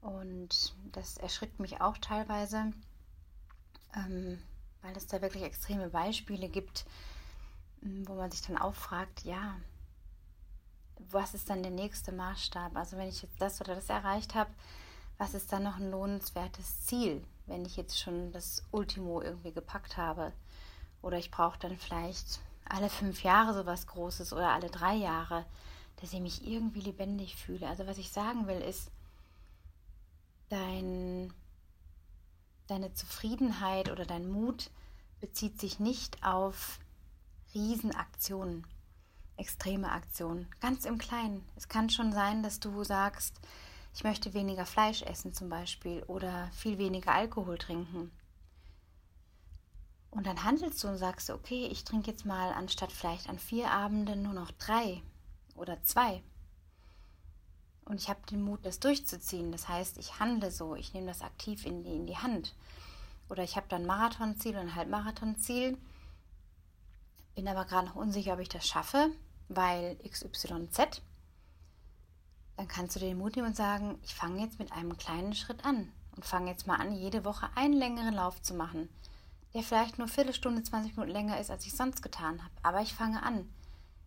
Und 0.00 0.74
das 0.92 1.16
erschrickt 1.16 1.60
mich 1.60 1.80
auch 1.80 1.96
teilweise, 1.96 2.72
ähm, 3.96 4.42
weil 4.82 4.96
es 4.96 5.06
da 5.06 5.22
wirklich 5.22 5.44
extreme 5.44 5.88
Beispiele 5.88 6.48
gibt, 6.48 6.84
hm, 7.80 8.06
wo 8.08 8.14
man 8.14 8.30
sich 8.30 8.42
dann 8.42 8.58
auch 8.58 8.74
fragt, 8.74 9.24
ja, 9.24 9.56
was 11.10 11.34
ist 11.34 11.48
dann 11.48 11.62
der 11.62 11.72
nächste 11.72 12.12
Maßstab? 12.12 12.76
Also 12.76 12.96
wenn 12.96 13.08
ich 13.08 13.22
jetzt 13.22 13.40
das 13.40 13.60
oder 13.60 13.74
das 13.76 13.88
erreicht 13.88 14.34
habe, 14.34 14.50
was 15.18 15.34
ist 15.34 15.52
dann 15.52 15.62
noch 15.62 15.76
ein 15.76 15.90
lohnenswertes 15.90 16.84
Ziel, 16.84 17.24
wenn 17.46 17.64
ich 17.64 17.76
jetzt 17.76 17.98
schon 17.98 18.32
das 18.32 18.64
Ultimo 18.72 19.22
irgendwie 19.22 19.52
gepackt 19.52 19.96
habe? 19.96 20.32
Oder 21.00 21.18
ich 21.18 21.30
brauche 21.30 21.58
dann 21.58 21.78
vielleicht 21.78 22.40
alle 22.68 22.88
fünf 22.88 23.22
Jahre 23.22 23.54
sowas 23.54 23.86
Großes 23.86 24.32
oder 24.32 24.50
alle 24.50 24.70
drei 24.70 24.94
Jahre, 24.94 25.44
dass 25.96 26.12
ich 26.12 26.20
mich 26.20 26.46
irgendwie 26.46 26.80
lebendig 26.80 27.36
fühle. 27.36 27.68
Also 27.68 27.86
was 27.86 27.98
ich 27.98 28.10
sagen 28.10 28.46
will 28.46 28.60
ist, 28.60 28.90
dein, 30.48 31.32
deine 32.66 32.92
Zufriedenheit 32.94 33.90
oder 33.90 34.04
dein 34.04 34.28
Mut 34.28 34.70
bezieht 35.20 35.60
sich 35.60 35.78
nicht 35.78 36.24
auf 36.24 36.78
Riesenaktionen, 37.54 38.66
extreme 39.36 39.92
Aktionen, 39.92 40.48
ganz 40.60 40.84
im 40.84 40.98
Kleinen. 40.98 41.46
Es 41.56 41.68
kann 41.68 41.90
schon 41.90 42.12
sein, 42.12 42.42
dass 42.42 42.60
du 42.60 42.84
sagst, 42.84 43.40
ich 43.94 44.04
möchte 44.04 44.34
weniger 44.34 44.66
Fleisch 44.66 45.02
essen 45.02 45.32
zum 45.32 45.48
Beispiel 45.48 46.02
oder 46.04 46.50
viel 46.52 46.78
weniger 46.78 47.12
Alkohol 47.14 47.58
trinken 47.58 48.10
und 50.14 50.28
dann 50.28 50.44
handelst 50.44 50.82
du 50.82 50.88
und 50.88 50.96
sagst, 50.96 51.28
okay, 51.30 51.66
ich 51.66 51.82
trinke 51.82 52.10
jetzt 52.10 52.24
mal 52.24 52.52
anstatt 52.52 52.92
vielleicht 52.92 53.28
an 53.28 53.38
vier 53.38 53.72
Abenden 53.72 54.22
nur 54.22 54.32
noch 54.32 54.52
drei 54.52 55.02
oder 55.56 55.82
zwei. 55.82 56.22
Und 57.84 58.00
ich 58.00 58.08
habe 58.08 58.20
den 58.30 58.42
Mut, 58.42 58.64
das 58.64 58.78
durchzuziehen. 58.78 59.50
Das 59.50 59.68
heißt, 59.68 59.98
ich 59.98 60.20
handle 60.20 60.52
so, 60.52 60.76
ich 60.76 60.94
nehme 60.94 61.08
das 61.08 61.20
aktiv 61.20 61.66
in 61.66 61.82
die, 61.82 61.96
in 61.96 62.06
die 62.06 62.16
Hand. 62.16 62.54
Oder 63.28 63.42
ich 63.42 63.56
habe 63.56 63.66
dann 63.68 63.86
Marathonziel 63.86 64.56
und 64.56 64.76
Halbmarathonziel, 64.76 65.76
bin 67.34 67.48
aber 67.48 67.64
gerade 67.64 67.88
noch 67.88 67.96
unsicher, 67.96 68.34
ob 68.34 68.38
ich 68.38 68.48
das 68.48 68.66
schaffe, 68.66 69.10
weil 69.48 69.96
XYZ. 70.08 71.02
Dann 72.56 72.68
kannst 72.68 72.94
du 72.94 73.00
den 73.00 73.18
Mut 73.18 73.34
nehmen 73.34 73.48
und 73.48 73.56
sagen, 73.56 73.98
ich 74.04 74.14
fange 74.14 74.40
jetzt 74.40 74.60
mit 74.60 74.70
einem 74.70 74.96
kleinen 74.96 75.34
Schritt 75.34 75.64
an 75.64 75.90
und 76.14 76.24
fange 76.24 76.52
jetzt 76.52 76.68
mal 76.68 76.76
an, 76.76 76.94
jede 76.94 77.24
Woche 77.24 77.48
einen 77.56 77.74
längeren 77.74 78.14
Lauf 78.14 78.40
zu 78.40 78.54
machen 78.54 78.88
der 79.54 79.62
vielleicht 79.62 79.98
nur 79.98 80.08
Viertelstunde, 80.08 80.62
20 80.62 80.96
Minuten 80.96 81.12
länger 81.12 81.40
ist, 81.40 81.50
als 81.50 81.64
ich 81.64 81.74
sonst 81.74 82.02
getan 82.02 82.42
habe. 82.42 82.54
Aber 82.62 82.82
ich 82.82 82.92
fange 82.92 83.22
an. 83.22 83.48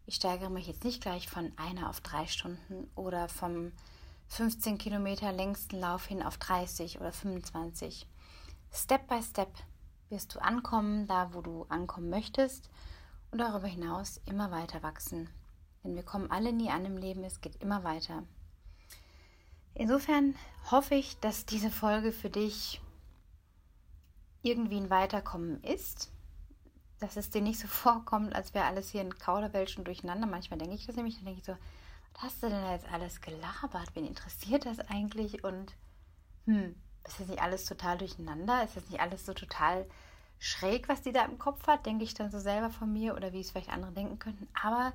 Ich 0.05 0.15
steigere 0.15 0.49
mich 0.49 0.67
jetzt 0.67 0.83
nicht 0.83 1.01
gleich 1.01 1.29
von 1.29 1.51
einer 1.57 1.89
auf 1.89 2.01
drei 2.01 2.27
Stunden 2.27 2.89
oder 2.95 3.29
vom 3.29 3.71
15 4.27 4.77
Kilometer 4.77 5.31
längsten 5.31 5.79
Lauf 5.79 6.05
hin 6.05 6.21
auf 6.21 6.37
30 6.37 6.99
oder 6.99 7.11
25. 7.11 8.07
Step 8.73 9.07
by 9.07 9.23
Step 9.23 9.49
wirst 10.09 10.35
du 10.35 10.39
ankommen, 10.39 11.07
da 11.07 11.33
wo 11.33 11.41
du 11.41 11.65
ankommen 11.69 12.09
möchtest 12.09 12.69
und 13.31 13.39
darüber 13.39 13.67
hinaus 13.67 14.21
immer 14.25 14.51
weiter 14.51 14.83
wachsen. 14.83 15.29
Denn 15.83 15.95
wir 15.95 16.03
kommen 16.03 16.29
alle 16.29 16.51
nie 16.51 16.69
an 16.69 16.85
im 16.85 16.97
Leben, 16.97 17.23
es 17.23 17.41
geht 17.41 17.61
immer 17.61 17.83
weiter. 17.83 18.23
Insofern 19.73 20.35
hoffe 20.71 20.95
ich, 20.95 21.19
dass 21.19 21.45
diese 21.45 21.69
Folge 21.69 22.11
für 22.11 22.29
dich 22.29 22.81
irgendwie 24.49 24.77
ein 24.77 24.89
Weiterkommen 24.89 25.63
ist, 25.63 26.11
dass 26.99 27.17
es 27.17 27.29
dir 27.29 27.41
nicht 27.41 27.59
so 27.59 27.67
vorkommt, 27.67 28.35
als 28.35 28.53
wäre 28.53 28.65
alles 28.65 28.89
hier 28.89 29.01
in 29.01 29.17
Kauderwelschen 29.17 29.83
durcheinander. 29.83 30.27
Manchmal 30.27 30.59
denke 30.59 30.75
ich 30.75 30.85
das 30.85 30.95
nämlich, 30.95 31.15
dann 31.15 31.25
denke 31.25 31.39
ich 31.39 31.45
so, 31.45 31.55
was 32.13 32.23
hast 32.23 32.43
du 32.43 32.49
denn 32.49 32.61
da 32.61 32.73
jetzt 32.73 32.91
alles 32.91 33.21
gelabert? 33.21 33.89
Wen 33.93 34.07
interessiert 34.07 34.65
das 34.65 34.79
eigentlich? 34.79 35.43
Und 35.43 35.73
hm, 36.45 36.75
ist 37.07 37.19
das 37.19 37.27
nicht 37.27 37.41
alles 37.41 37.65
total 37.65 37.97
durcheinander? 37.97 38.63
Ist 38.63 38.75
das 38.75 38.89
nicht 38.89 38.99
alles 38.99 39.25
so 39.25 39.33
total 39.33 39.85
schräg, 40.39 40.89
was 40.89 41.01
die 41.01 41.11
da 41.11 41.25
im 41.25 41.37
Kopf 41.37 41.67
hat? 41.67 41.85
Denke 41.85 42.03
ich 42.03 42.13
dann 42.13 42.31
so 42.31 42.39
selber 42.39 42.69
von 42.69 42.91
mir 42.91 43.15
oder 43.15 43.33
wie 43.33 43.41
es 43.41 43.51
vielleicht 43.51 43.69
andere 43.69 43.91
denken 43.91 44.19
könnten. 44.19 44.47
Aber 44.61 44.93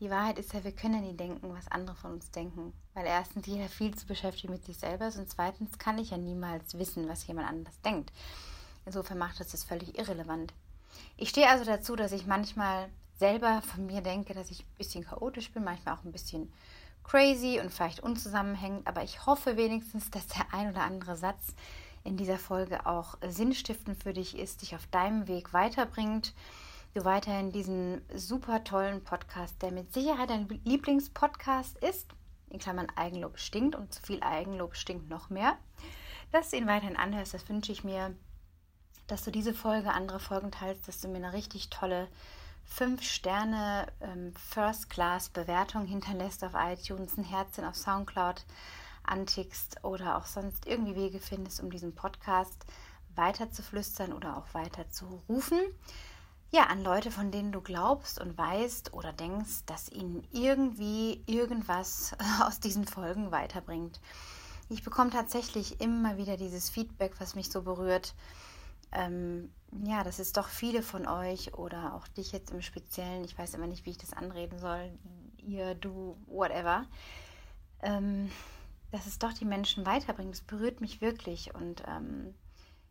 die 0.00 0.10
Wahrheit 0.10 0.38
ist 0.38 0.54
ja, 0.54 0.64
wir 0.64 0.72
können 0.72 0.94
ja 0.94 1.00
nie 1.00 1.16
denken, 1.16 1.52
was 1.54 1.68
andere 1.68 1.94
von 1.96 2.12
uns 2.12 2.30
denken. 2.30 2.72
Weil 2.94 3.06
erstens 3.06 3.46
jeder 3.46 3.68
viel 3.68 3.94
zu 3.94 4.06
beschäftigt 4.06 4.48
mit 4.48 4.64
sich 4.64 4.78
selber 4.78 5.08
ist 5.08 5.18
und 5.18 5.28
zweitens 5.28 5.78
kann 5.78 5.98
ich 5.98 6.10
ja 6.10 6.16
niemals 6.16 6.78
wissen, 6.78 7.08
was 7.08 7.26
jemand 7.26 7.48
anders 7.48 7.78
denkt. 7.82 8.10
Insofern 8.86 9.18
macht 9.18 9.40
es 9.40 9.48
das 9.48 9.64
völlig 9.64 9.98
irrelevant. 9.98 10.52
Ich 11.16 11.28
stehe 11.28 11.48
also 11.48 11.64
dazu, 11.64 11.96
dass 11.96 12.12
ich 12.12 12.26
manchmal 12.26 12.88
selber 13.18 13.62
von 13.62 13.86
mir 13.86 14.00
denke, 14.00 14.34
dass 14.34 14.50
ich 14.50 14.60
ein 14.60 14.78
bisschen 14.78 15.04
chaotisch 15.04 15.52
bin, 15.52 15.62
manchmal 15.62 15.94
auch 15.94 16.04
ein 16.04 16.12
bisschen 16.12 16.52
crazy 17.04 17.60
und 17.60 17.72
vielleicht 17.72 18.00
unzusammenhängend, 18.00 18.86
aber 18.86 19.02
ich 19.02 19.26
hoffe 19.26 19.56
wenigstens, 19.56 20.10
dass 20.10 20.26
der 20.28 20.52
ein 20.52 20.70
oder 20.70 20.82
andere 20.82 21.16
Satz 21.16 21.54
in 22.04 22.16
dieser 22.16 22.38
Folge 22.38 22.86
auch 22.86 23.18
sinnstiftend 23.26 24.02
für 24.02 24.12
dich 24.12 24.38
ist, 24.38 24.62
dich 24.62 24.74
auf 24.74 24.86
deinem 24.86 25.28
Weg 25.28 25.52
weiterbringt, 25.52 26.34
du 26.94 27.04
weiterhin 27.04 27.52
diesen 27.52 28.02
super 28.14 28.64
tollen 28.64 29.04
Podcast, 29.04 29.60
der 29.62 29.70
mit 29.70 29.92
Sicherheit 29.92 30.30
dein 30.30 30.48
Lieblingspodcast 30.64 31.78
ist, 31.78 32.08
in 32.48 32.58
Klammern 32.58 32.88
Eigenlob 32.96 33.38
stinkt 33.38 33.76
und 33.76 33.92
zu 33.92 34.02
viel 34.02 34.22
Eigenlob 34.22 34.74
stinkt 34.74 35.08
noch 35.08 35.30
mehr, 35.30 35.56
dass 36.32 36.50
du 36.50 36.56
ihn 36.56 36.66
weiterhin 36.66 36.96
anhörst, 36.96 37.34
das 37.34 37.48
wünsche 37.48 37.72
ich 37.72 37.84
mir 37.84 38.14
dass 39.10 39.24
du 39.24 39.30
diese 39.30 39.54
Folge, 39.54 39.92
andere 39.92 40.20
Folgen 40.20 40.50
teilst, 40.50 40.86
dass 40.86 41.00
du 41.00 41.08
mir 41.08 41.16
eine 41.16 41.32
richtig 41.32 41.70
tolle 41.70 42.08
5 42.66 43.02
Sterne 43.02 43.86
ähm, 44.00 44.32
hinterlässt 45.86 46.44
auf 46.44 46.52
iTunes, 46.54 47.16
ein 47.16 47.24
Herzchen 47.24 47.64
auf 47.64 47.76
Soundcloud 47.76 48.44
antickst 49.02 49.82
oder 49.82 50.16
auch 50.16 50.26
sonst 50.26 50.66
irgendwie 50.66 50.94
Wege 50.94 51.18
findest, 51.18 51.60
um 51.60 51.70
diesen 51.70 51.94
Podcast 51.94 52.64
weiter 53.16 53.50
zu 53.50 53.62
flüstern 53.62 54.12
oder 54.12 54.36
auch 54.36 54.54
weiter 54.54 54.88
zu 54.88 55.06
rufen. 55.28 55.58
Ja, 56.52 56.64
an 56.64 56.82
Leute, 56.82 57.10
von 57.10 57.30
denen 57.30 57.52
du 57.52 57.60
glaubst 57.60 58.20
und 58.20 58.36
weißt 58.36 58.92
oder 58.92 59.12
denkst, 59.12 59.64
dass 59.66 59.90
ihnen 59.90 60.26
irgendwie 60.32 61.22
irgendwas 61.26 62.12
aus 62.42 62.60
diesen 62.60 62.86
Folgen 62.86 63.30
weiterbringt. 63.32 64.00
Ich 64.68 64.84
bekomme 64.84 65.10
tatsächlich 65.10 65.80
immer 65.80 66.16
wieder 66.16 66.36
dieses 66.36 66.70
Feedback, 66.70 67.14
was 67.18 67.34
mich 67.34 67.50
so 67.50 67.62
berührt 67.62 68.14
ähm, 68.92 69.52
ja, 69.84 70.02
dass 70.02 70.18
es 70.18 70.32
doch 70.32 70.48
viele 70.48 70.82
von 70.82 71.06
euch 71.06 71.54
oder 71.54 71.94
auch 71.94 72.08
dich 72.08 72.32
jetzt 72.32 72.50
im 72.50 72.62
Speziellen, 72.62 73.24
ich 73.24 73.38
weiß 73.38 73.54
immer 73.54 73.66
nicht, 73.66 73.86
wie 73.86 73.90
ich 73.90 73.98
das 73.98 74.12
anreden 74.12 74.58
soll, 74.58 74.90
ihr, 75.38 75.74
du, 75.74 76.16
whatever, 76.26 76.86
ähm, 77.82 78.30
dass 78.90 79.06
es 79.06 79.18
doch 79.18 79.32
die 79.32 79.44
Menschen 79.44 79.86
weiterbringt. 79.86 80.32
Das 80.32 80.40
berührt 80.40 80.80
mich 80.80 81.00
wirklich. 81.00 81.54
Und 81.54 81.82
ähm, 81.86 82.34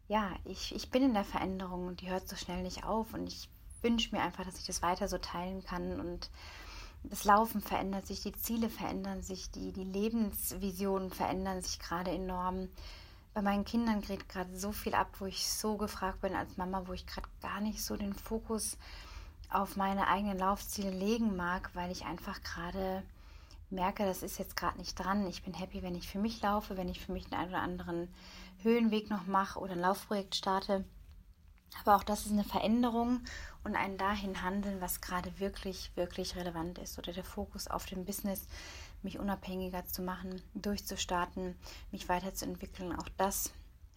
ja, 0.08 0.32
ich, 0.46 0.74
ich 0.74 0.90
bin 0.90 1.04
in 1.04 1.14
der 1.14 1.26
Veränderung 1.26 1.88
und 1.88 2.02
die 2.02 2.10
hört 2.10 2.28
so 2.28 2.36
schnell 2.36 2.64
nicht 2.64 2.86
auf. 2.86 3.14
Und 3.14 3.28
ich 3.28 3.50
wünsche 3.82 4.16
mir 4.16 4.22
einfach, 4.22 4.46
dass 4.46 4.58
ich 4.58 4.66
das 4.66 4.82
weiter 4.82 5.08
so 5.08 5.18
teilen 5.18 5.64
kann. 5.64 6.00
Und 6.00 6.30
das 7.04 7.26
Laufen 7.26 7.62
verändert 7.62 8.08
sich, 8.08 8.22
die 8.22 8.32
Ziele 8.32 8.70
verändern 8.70 9.22
sich, 9.22 9.52
die, 9.52 9.72
die 9.74 9.84
Lebensvisionen 9.84 11.12
verändern 11.12 11.62
sich 11.62 11.80
gerade 11.80 12.12
enorm. 12.12 12.70
Bei 13.34 13.42
meinen 13.42 13.66
Kindern 13.66 14.02
geht 14.02 14.28
gerade 14.28 14.58
so 14.58 14.72
viel 14.72 14.96
ab, 14.96 15.08
wo 15.20 15.26
ich 15.26 15.48
so 15.48 15.78
gefragt 15.78 16.22
bin 16.22 16.36
als 16.36 16.58
Mama, 16.58 16.84
wo 16.88 16.94
ich 16.94 17.06
gerade 17.06 17.28
gar 17.42 17.62
nicht 17.62 17.84
so 17.84 17.96
den 17.96 18.14
Fokus 18.14 18.78
auf 19.50 19.76
meine 19.76 20.08
eigenen 20.08 20.38
Laufziele 20.38 20.92
legen 20.92 21.36
mag, 21.36 21.70
weil 21.74 21.92
ich 21.92 22.06
einfach 22.06 22.42
gerade 22.42 23.04
merke, 23.70 24.06
das 24.06 24.24
ist 24.24 24.40
jetzt 24.40 24.56
gerade 24.56 24.78
nicht 24.78 24.96
dran. 24.96 25.28
Ich 25.28 25.44
bin 25.44 25.54
happy, 25.54 25.84
wenn 25.84 25.96
ich 25.96 26.08
für 26.08 26.20
mich 26.20 26.42
laufe, 26.42 26.78
wenn 26.78 26.90
ich 26.90 27.00
für 27.00 27.12
mich 27.12 27.32
einen 27.32 27.50
oder 27.50 27.62
anderen 27.62 28.14
Höhenweg 28.62 29.10
noch 29.10 29.26
mache 29.26 29.60
oder 29.60 29.74
ein 29.74 29.80
Laufprojekt 29.80 30.36
starte. 30.36 30.84
Aber 31.82 31.96
auch 31.96 32.04
das 32.04 32.26
ist 32.26 32.32
eine 32.32 32.44
Veränderung 32.44 33.22
und 33.64 33.76
ein 33.76 33.98
dahin 33.98 34.42
handeln, 34.42 34.82
was 34.82 35.02
gerade 35.02 35.40
wirklich, 35.40 35.92
wirklich 35.96 36.36
relevant 36.36 36.80
ist. 36.80 36.98
Oder 36.98 37.14
der 37.14 37.24
Fokus 37.24 37.68
auf 37.68 37.86
dem 37.86 38.06
Business, 38.06 38.48
mich 39.04 39.20
unabhängiger 39.20 39.86
zu 39.86 40.02
machen, 40.02 40.42
durchzustarten, 40.54 41.56
mich 41.92 42.10
weiterzuentwickeln. 42.10 42.96
Auch 42.96 43.10
das 43.18 43.52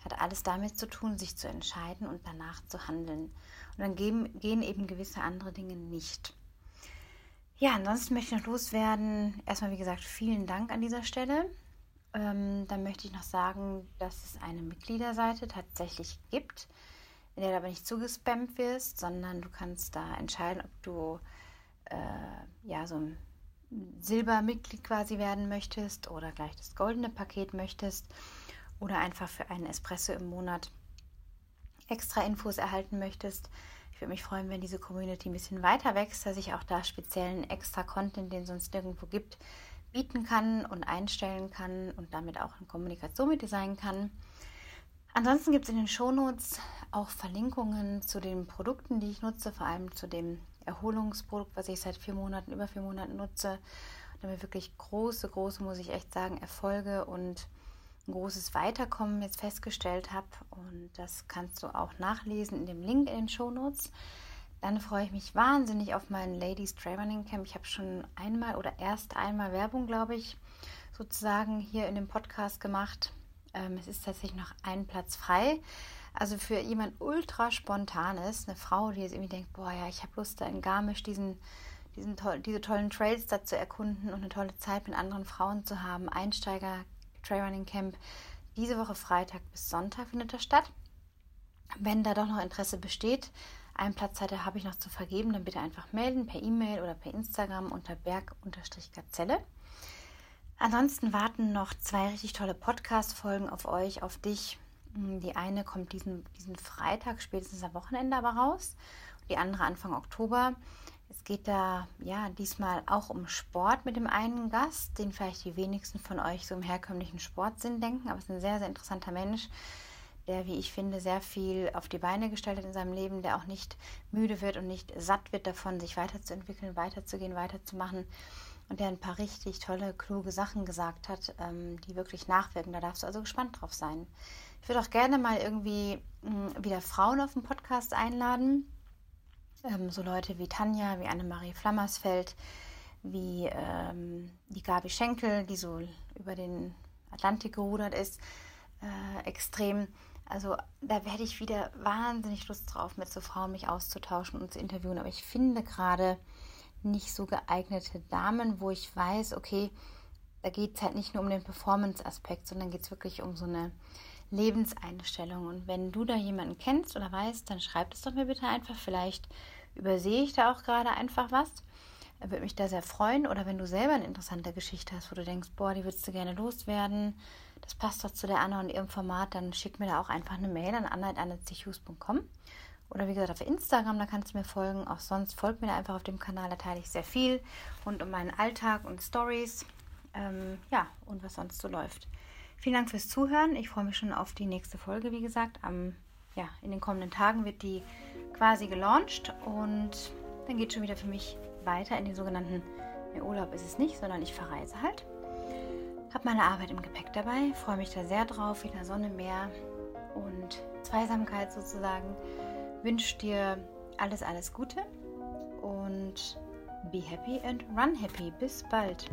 hat 0.05 0.21
alles 0.21 0.43
damit 0.43 0.79
zu 0.79 0.87
tun, 0.87 1.19
sich 1.19 1.37
zu 1.37 1.49
entscheiden 1.49 2.07
und 2.07 2.27
danach 2.27 2.67
zu 2.67 2.87
handeln. 2.89 3.25
Und 3.25 3.79
dann 3.79 3.95
gehen, 3.95 4.39
gehen 4.39 4.63
eben 4.63 4.87
gewisse 4.87 5.21
andere 5.21 5.53
Dinge 5.53 5.77
nicht. 5.77 6.35
Ja, 7.57 7.75
ansonsten 7.77 8.15
möchte 8.15 8.35
ich 8.35 8.41
noch 8.41 8.49
loswerden. 8.49 9.41
Erstmal, 9.47 9.71
wie 9.71 9.77
gesagt, 9.77 10.03
vielen 10.03 10.47
Dank 10.47 10.73
an 10.73 10.81
dieser 10.81 11.05
Stelle. 11.05 11.49
Ähm, 12.15 12.67
dann 12.67 12.83
möchte 12.83 13.07
ich 13.07 13.13
noch 13.13 13.23
sagen, 13.23 13.89
dass 13.99 14.25
es 14.25 14.43
eine 14.43 14.63
Mitgliederseite 14.63 15.47
tatsächlich 15.49 16.19
gibt 16.31 16.69
in 17.35 17.43
der 17.43 17.53
du 17.53 17.57
aber 17.59 17.69
nicht 17.69 17.87
zugespammt 17.87 18.59
wirst, 18.59 18.99
sondern 18.99 19.41
du 19.41 19.49
kannst 19.49 19.97
da 19.97 20.15
entscheiden, 20.17 20.63
ob 20.63 20.83
du 20.83 21.21
äh, 21.87 21.97
ja 22.69 22.87
so 22.87 22.97
ein 22.97 23.17
Silbermitglied 24.01 24.85
quasi 24.85 25.19
werden 25.19 25.49
möchtest 25.49 26.11
oder 26.11 26.33
gleich 26.33 26.55
das 26.57 26.75
goldene 26.75 27.09
Paket 27.09 27.55
möchtest 27.55 28.07
oder 28.81 28.99
einfach 28.99 29.29
für 29.29 29.49
einen 29.51 29.67
Espresso 29.67 30.13
im 30.13 30.29
Monat 30.29 30.71
extra 31.89 32.23
Infos 32.23 32.59
erhalten 32.59 32.99
möchtest. 32.99 33.49
Ich 33.93 34.01
würde 34.01 34.11
mich 34.11 34.23
freuen, 34.23 34.49
wenn 34.49 34.61
diese 34.61 34.79
Community 34.79 35.29
ein 35.29 35.35
bisschen 35.35 35.63
weiter 35.63 35.95
wächst, 35.95 36.27
dass 36.27 36.37
ich 36.37 36.55
auch 36.55 36.65
da 36.65 36.83
speziellen 36.83 37.49
extra 37.49 37.83
Content, 37.83 38.33
den 38.33 38.43
es 38.43 38.49
sonst 38.49 38.75
nirgendwo 38.75 39.07
gibt, 39.07 39.39
bieten 39.93 40.25
kann 40.25 40.67
und 40.67 40.85
einstellen 40.85 41.51
kann 41.51 41.93
und 41.93 42.13
damit 42.13 42.41
auch 42.41 42.61
in 42.61 42.67
Kommunikation 42.67 43.29
mit 43.29 43.43
dir 43.43 43.49
sein 43.49 43.77
kann. 43.77 44.11
Ansonsten 45.15 45.53
gibt 45.53 45.67
es 45.67 45.71
in 45.71 45.77
den 45.77 45.89
Shownotes 45.89 46.59
auch 46.91 47.11
Verlinkungen 47.11 48.01
zu 48.03 48.19
den 48.21 48.47
Produkten, 48.47 48.99
die 48.99 49.11
ich 49.11 49.21
nutze, 49.21 49.53
vor 49.53 49.67
allem 49.67 49.95
zu 49.95 50.09
dem 50.09 50.41
Erholungsprodukt, 50.67 51.57
was 51.57 51.69
ich 51.69 51.81
seit 51.81 51.97
vier 51.97 52.15
Monaten, 52.15 52.53
über 52.53 52.69
vier 52.69 52.83
Monaten 52.83 53.17
nutze. 53.17 53.59
Damit 54.21 54.43
wirklich 54.43 54.77
große, 54.79 55.29
große, 55.29 55.63
muss 55.63 55.79
ich 55.79 55.93
echt 55.93 56.13
sagen, 56.13 56.39
Erfolge 56.39 57.05
und 57.05 57.49
ein 58.07 58.13
großes 58.13 58.55
Weiterkommen 58.55 59.23
jetzt 59.23 59.41
festgestellt 59.41 60.13
habe. 60.13 60.27
Und 60.51 60.91
das 60.97 61.27
kannst 61.29 61.63
du 61.63 61.69
auch 61.69 61.99
nachlesen 61.99 62.59
in 62.59 62.67
dem 62.67 62.83
Link 62.83 63.09
in 63.09 63.17
den 63.17 63.29
Shownotes. 63.29 63.91
Dann 64.61 64.81
freue 64.81 65.05
ich 65.05 65.13
mich 65.13 65.35
wahnsinnig 65.35 65.95
auf 65.95 66.09
mein 66.09 66.35
Ladies 66.39 66.75
Traveling 66.75 67.25
Camp. 67.25 67.45
Ich 67.47 67.55
habe 67.55 67.65
schon 67.65 68.07
einmal 68.15 68.55
oder 68.55 68.79
erst 68.79 69.17
einmal 69.17 69.53
Werbung, 69.53 69.89
glaube 69.89 70.15
ich, 70.15 70.37
sozusagen 70.97 71.59
hier 71.59 71.89
in 71.89 71.97
dem 71.97 72.07
Podcast 72.07 72.61
gemacht. 72.61 73.13
Ähm, 73.55 73.77
es 73.77 73.89
ist 73.89 74.05
tatsächlich 74.05 74.37
noch 74.37 74.53
ein 74.63 74.87
Platz 74.87 75.17
frei. 75.17 75.61
Also 76.15 76.37
für 76.39 76.59
jemand 76.61 77.01
ultra 77.01 77.51
spontanes, 77.51 78.47
eine 78.47 78.57
Frau, 78.57 78.91
die 78.91 79.01
jetzt 79.01 79.13
irgendwie 79.13 79.31
denkt, 79.31 79.53
boah 79.53 79.73
ja, 79.73 79.89
ich 79.89 80.03
habe 80.03 80.13
Lust, 80.17 80.41
da 80.41 80.47
in 80.47 80.61
Garmisch 80.61 81.03
diesen, 81.03 81.39
diesen 81.97 82.17
toll, 82.17 82.41
diese 82.41 82.61
tollen 82.61 82.91
Trails 82.91 83.27
da 83.27 83.45
zu 83.45 83.57
erkunden 83.57 84.09
und 84.09 84.17
eine 84.17 84.29
tolle 84.29 84.55
Zeit 84.57 84.87
mit 84.87 84.97
anderen 84.97 85.25
Frauen 85.25 85.65
zu 85.65 85.83
haben. 85.83 86.09
Einsteiger 86.09 86.85
Trailrunning 87.23 87.67
Camp. 87.67 87.97
Diese 88.57 88.79
Woche 88.79 88.95
Freitag 88.95 89.41
bis 89.51 89.71
Sonntag 89.71 90.09
findet 90.09 90.33
das 90.33 90.43
statt. 90.43 90.71
Wenn 91.79 92.05
da 92.05 92.13
doch 92.13 92.27
noch 92.27 92.43
Interesse 92.43 92.77
besteht, 92.77 93.31
einen 93.75 93.95
Platz 93.95 94.21
habe 94.21 94.59
ich 94.59 94.65
noch 94.65 94.75
zu 94.75 94.91
vergeben, 94.91 95.33
dann 95.33 95.45
bitte 95.45 95.61
einfach 95.61 95.93
melden 95.93 96.27
per 96.27 96.43
E-Mail 96.43 96.83
oder 96.83 96.95
per 96.95 97.15
Instagram 97.15 97.73
unter 97.73 97.97
berg-gazelle. 97.97 99.39
Ansonsten 100.59 101.13
warten 101.13 101.53
noch 101.53 101.73
zwei 101.75 102.09
richtig 102.09 102.35
tolle 102.35 102.55
Podcast-Folgen 102.55 103.49
auf 103.49 103.67
euch, 103.67 104.03
auf 104.03 104.19
dich. 104.19 104.59
Hm, 104.95 105.21
die 105.21 105.37
eine 105.37 105.65
kommt 105.65 105.93
diesen, 105.93 106.25
diesen 106.39 106.57
Freitag, 106.57 107.23
spätestens 107.23 107.63
am 107.63 107.75
Wochenende 107.75 108.17
aber 108.17 108.31
raus. 108.31 108.77
Die 109.29 109.37
andere 109.37 109.65
Anfang 109.65 109.95
Oktober. 109.95 110.55
Es 111.09 111.25
geht 111.25 111.47
da 111.47 111.87
ja 111.99 112.31
diesmal 112.31 112.83
auch 112.87 113.11
um 113.11 113.27
Sport 113.29 113.85
mit 113.85 113.97
dem 113.97 114.07
einen 114.07 114.49
Gast, 114.51 114.99
den 114.99 115.13
vielleicht 115.13 115.45
die 115.45 115.57
wenigsten 115.57 115.99
von 115.99 116.19
euch 116.19 116.47
so 116.47 116.55
im 116.55 116.63
herkömmlichen 116.63 117.19
Sportsinn 117.19 117.81
denken, 117.81 118.09
aber 118.09 118.19
es 118.19 118.25
ist 118.25 118.31
ein 118.31 118.41
sehr, 118.41 118.59
sehr 118.59 118.69
interessanter 118.69 119.13
Mensch, 119.13 119.49
der, 120.27 120.47
wie 120.47 120.59
ich 120.59 120.73
finde, 120.73 121.01
sehr 121.01 121.21
viel 121.21 121.71
auf 121.75 121.89
die 121.89 121.99
Beine 121.99 122.31
gestellt 122.31 122.59
hat 122.59 122.65
in 122.65 122.73
seinem 122.73 122.95
Leben, 122.95 123.23
der 123.23 123.37
auch 123.37 123.45
nicht 123.45 123.77
müde 124.11 124.41
wird 124.41 124.57
und 124.57 124.67
nicht 124.67 124.93
satt 124.97 125.33
wird 125.33 125.47
davon, 125.47 125.81
sich 125.81 125.99
weiterzuentwickeln, 125.99 126.77
weiterzugehen, 126.77 127.35
weiterzumachen 127.35 128.07
und 128.69 128.81
der 128.81 128.89
ein 128.89 128.99
paar 128.99 129.19
richtig 129.19 129.59
tolle, 129.59 129.93
kluge 129.93 130.33
Sachen 130.33 130.65
gesagt 130.65 131.11
hat, 131.11 131.35
ähm, 131.39 131.79
die 131.83 131.95
wirklich 131.95 132.27
nachwirken. 132.27 132.73
Da 132.73 132.81
darfst 132.81 133.03
du 133.03 133.07
also 133.07 133.21
gespannt 133.21 133.61
drauf 133.61 133.75
sein. 133.75 134.07
Ich 134.63 134.69
würde 134.69 134.81
auch 134.81 134.91
gerne 134.91 135.19
mal 135.19 135.39
irgendwie 135.39 136.01
mh, 136.23 136.55
hm, 136.55 136.65
wieder 136.65 136.81
Frauen 136.81 137.21
auf 137.21 137.33
den 137.33 137.43
Podcast 137.43 137.93
einladen. 137.93 138.73
Ähm, 139.65 139.91
so 139.91 140.03
Leute 140.03 140.39
wie 140.39 140.49
Tanja, 140.49 141.01
wie 141.01 141.07
Annemarie 141.07 141.53
Flammersfeld, 141.53 142.37
wie 143.03 143.47
ähm, 143.47 144.31
die 144.49 144.63
Gabi 144.63 144.89
Schenkel, 144.89 145.45
die 145.45 145.57
so 145.57 145.81
über 146.19 146.35
den 146.35 146.75
Atlantik 147.11 147.57
gerudert 147.57 147.95
ist, 147.95 148.21
äh, 148.83 149.29
extrem. 149.29 149.89
Also 150.29 150.57
da 150.81 151.05
werde 151.05 151.25
ich 151.25 151.41
wieder 151.41 151.71
wahnsinnig 151.83 152.47
Lust 152.49 152.73
drauf, 152.73 152.97
mit 152.97 153.09
so 153.09 153.21
Frauen 153.21 153.51
mich 153.51 153.69
auszutauschen 153.69 154.41
und 154.41 154.53
zu 154.53 154.61
interviewen. 154.61 154.99
Aber 154.99 155.09
ich 155.09 155.25
finde 155.25 155.63
gerade, 155.63 156.19
nicht 156.85 157.15
so 157.15 157.27
geeignete 157.27 158.01
Damen, 158.11 158.61
wo 158.61 158.71
ich 158.71 158.95
weiß, 158.95 159.35
okay, 159.35 159.71
da 160.43 160.51
geht 160.51 160.77
es 160.77 160.83
halt 160.83 160.95
nicht 160.95 161.15
nur 161.15 161.23
um 161.23 161.31
den 161.31 161.45
Performance-Aspekt, 161.45 162.49
sondern 162.49 162.71
geht 162.71 162.83
es 162.83 162.91
wirklich 162.91 163.23
um 163.23 163.37
so 163.37 163.45
eine 163.45 163.71
Lebenseinstellung. 164.33 165.47
Und 165.47 165.69
wenn 165.69 165.93
du 165.93 166.05
da 166.05 166.17
jemanden 166.17 166.59
kennst 166.59 166.97
oder 166.97 167.13
weißt, 167.13 167.49
dann 167.49 167.61
schreib 167.61 167.95
es 167.95 168.03
doch 168.03 168.13
mir 168.13 168.27
bitte 168.27 168.47
einfach. 168.47 168.75
Vielleicht 168.75 169.29
übersehe 169.75 170.23
ich 170.23 170.33
da 170.33 170.53
auch 170.53 170.63
gerade 170.65 170.91
einfach 170.91 171.31
was. 171.31 171.51
Er 172.21 172.31
würde 172.31 172.43
mich 172.43 172.55
da 172.55 172.69
sehr 172.69 172.83
freuen. 172.83 173.27
Oder 173.27 173.47
wenn 173.47 173.59
du 173.59 173.67
selber 173.67 173.95
eine 173.95 174.05
interessante 174.05 174.53
Geschichte 174.53 174.97
hast, 174.97 175.11
wo 175.11 175.15
du 175.15 175.25
denkst, 175.25 175.51
boah, 175.57 175.75
die 175.75 175.85
würdest 175.85 176.07
du 176.07 176.13
gerne 176.13 176.35
loswerden, 176.35 177.15
das 177.61 177.75
passt 177.75 178.03
doch 178.05 178.11
zu 178.11 178.27
der 178.27 178.41
Anna 178.41 178.61
und 178.61 178.71
ihrem 178.71 178.89
Format, 178.89 179.35
dann 179.35 179.53
schick 179.53 179.79
mir 179.79 179.87
da 179.87 180.01
auch 180.01 180.09
einfach 180.09 180.37
eine 180.37 180.49
Mail 180.49 180.75
an 180.75 180.85
anna.annezichus.com. 180.85 182.21
Oder 182.91 183.09
wie 183.09 183.15
gesagt, 183.15 183.31
auf 183.31 183.47
Instagram, 183.47 183.99
da 183.99 184.07
kannst 184.07 184.35
du 184.35 184.39
mir 184.39 184.45
folgen. 184.45 184.87
Auch 184.87 184.99
sonst 184.99 185.39
folgt 185.39 185.63
mir 185.63 185.69
da 185.69 185.77
einfach 185.77 185.95
auf 185.95 186.03
dem 186.03 186.19
Kanal, 186.19 186.51
da 186.51 186.57
teile 186.57 186.81
ich 186.81 186.91
sehr 186.91 187.05
viel 187.05 187.41
rund 187.87 188.03
um 188.03 188.11
meinen 188.11 188.31
Alltag 188.39 188.85
und 188.85 189.01
Stories. 189.01 189.65
Ähm, 190.15 190.59
ja, 190.71 190.87
und 191.07 191.23
was 191.23 191.35
sonst 191.35 191.61
so 191.61 191.69
läuft. 191.69 192.07
Vielen 192.63 192.75
Dank 192.75 192.91
fürs 192.91 193.09
Zuhören. 193.09 193.57
Ich 193.57 193.69
freue 193.69 193.83
mich 193.83 193.97
schon 193.97 194.13
auf 194.13 194.35
die 194.35 194.47
nächste 194.47 194.79
Folge, 194.79 195.11
wie 195.11 195.21
gesagt. 195.21 195.59
Am, 195.63 195.97
ja, 196.37 196.45
in 196.63 196.71
den 196.71 196.81
kommenden 196.81 197.11
Tagen 197.11 197.45
wird 197.45 197.61
die 197.63 197.83
quasi 198.35 198.69
gelauncht 198.69 199.35
und 199.45 200.13
dann 200.47 200.59
geht 200.59 200.73
schon 200.73 200.85
wieder 200.85 200.95
für 200.95 201.09
mich 201.09 201.37
weiter 201.65 201.99
in 201.99 202.05
den 202.05 202.15
sogenannten, 202.15 202.63
mehr 203.15 203.25
Urlaub 203.25 203.53
ist 203.53 203.67
es 203.67 203.79
nicht, 203.79 203.99
sondern 203.99 204.23
ich 204.23 204.33
verreise 204.33 204.81
halt. 204.81 205.05
Habe 206.15 206.25
meine 206.25 206.45
Arbeit 206.45 206.71
im 206.71 206.81
Gepäck 206.81 207.13
dabei, 207.13 207.53
freue 207.53 207.79
mich 207.79 207.91
da 207.91 208.05
sehr 208.05 208.27
drauf, 208.27 208.63
wieder 208.63 208.85
Sonne, 208.85 209.09
Meer 209.09 209.51
und 210.15 210.63
Zweisamkeit 210.85 211.53
sozusagen 211.53 212.15
wünsche 212.85 213.19
dir 213.19 213.59
alles, 213.99 214.23
alles 214.23 214.53
Gute 214.53 214.83
und 215.63 216.39
be 216.93 217.01
happy 217.01 217.41
and 217.45 217.65
run 217.77 217.97
happy. 217.97 218.33
Bis 218.39 218.63
bald. 218.71 219.11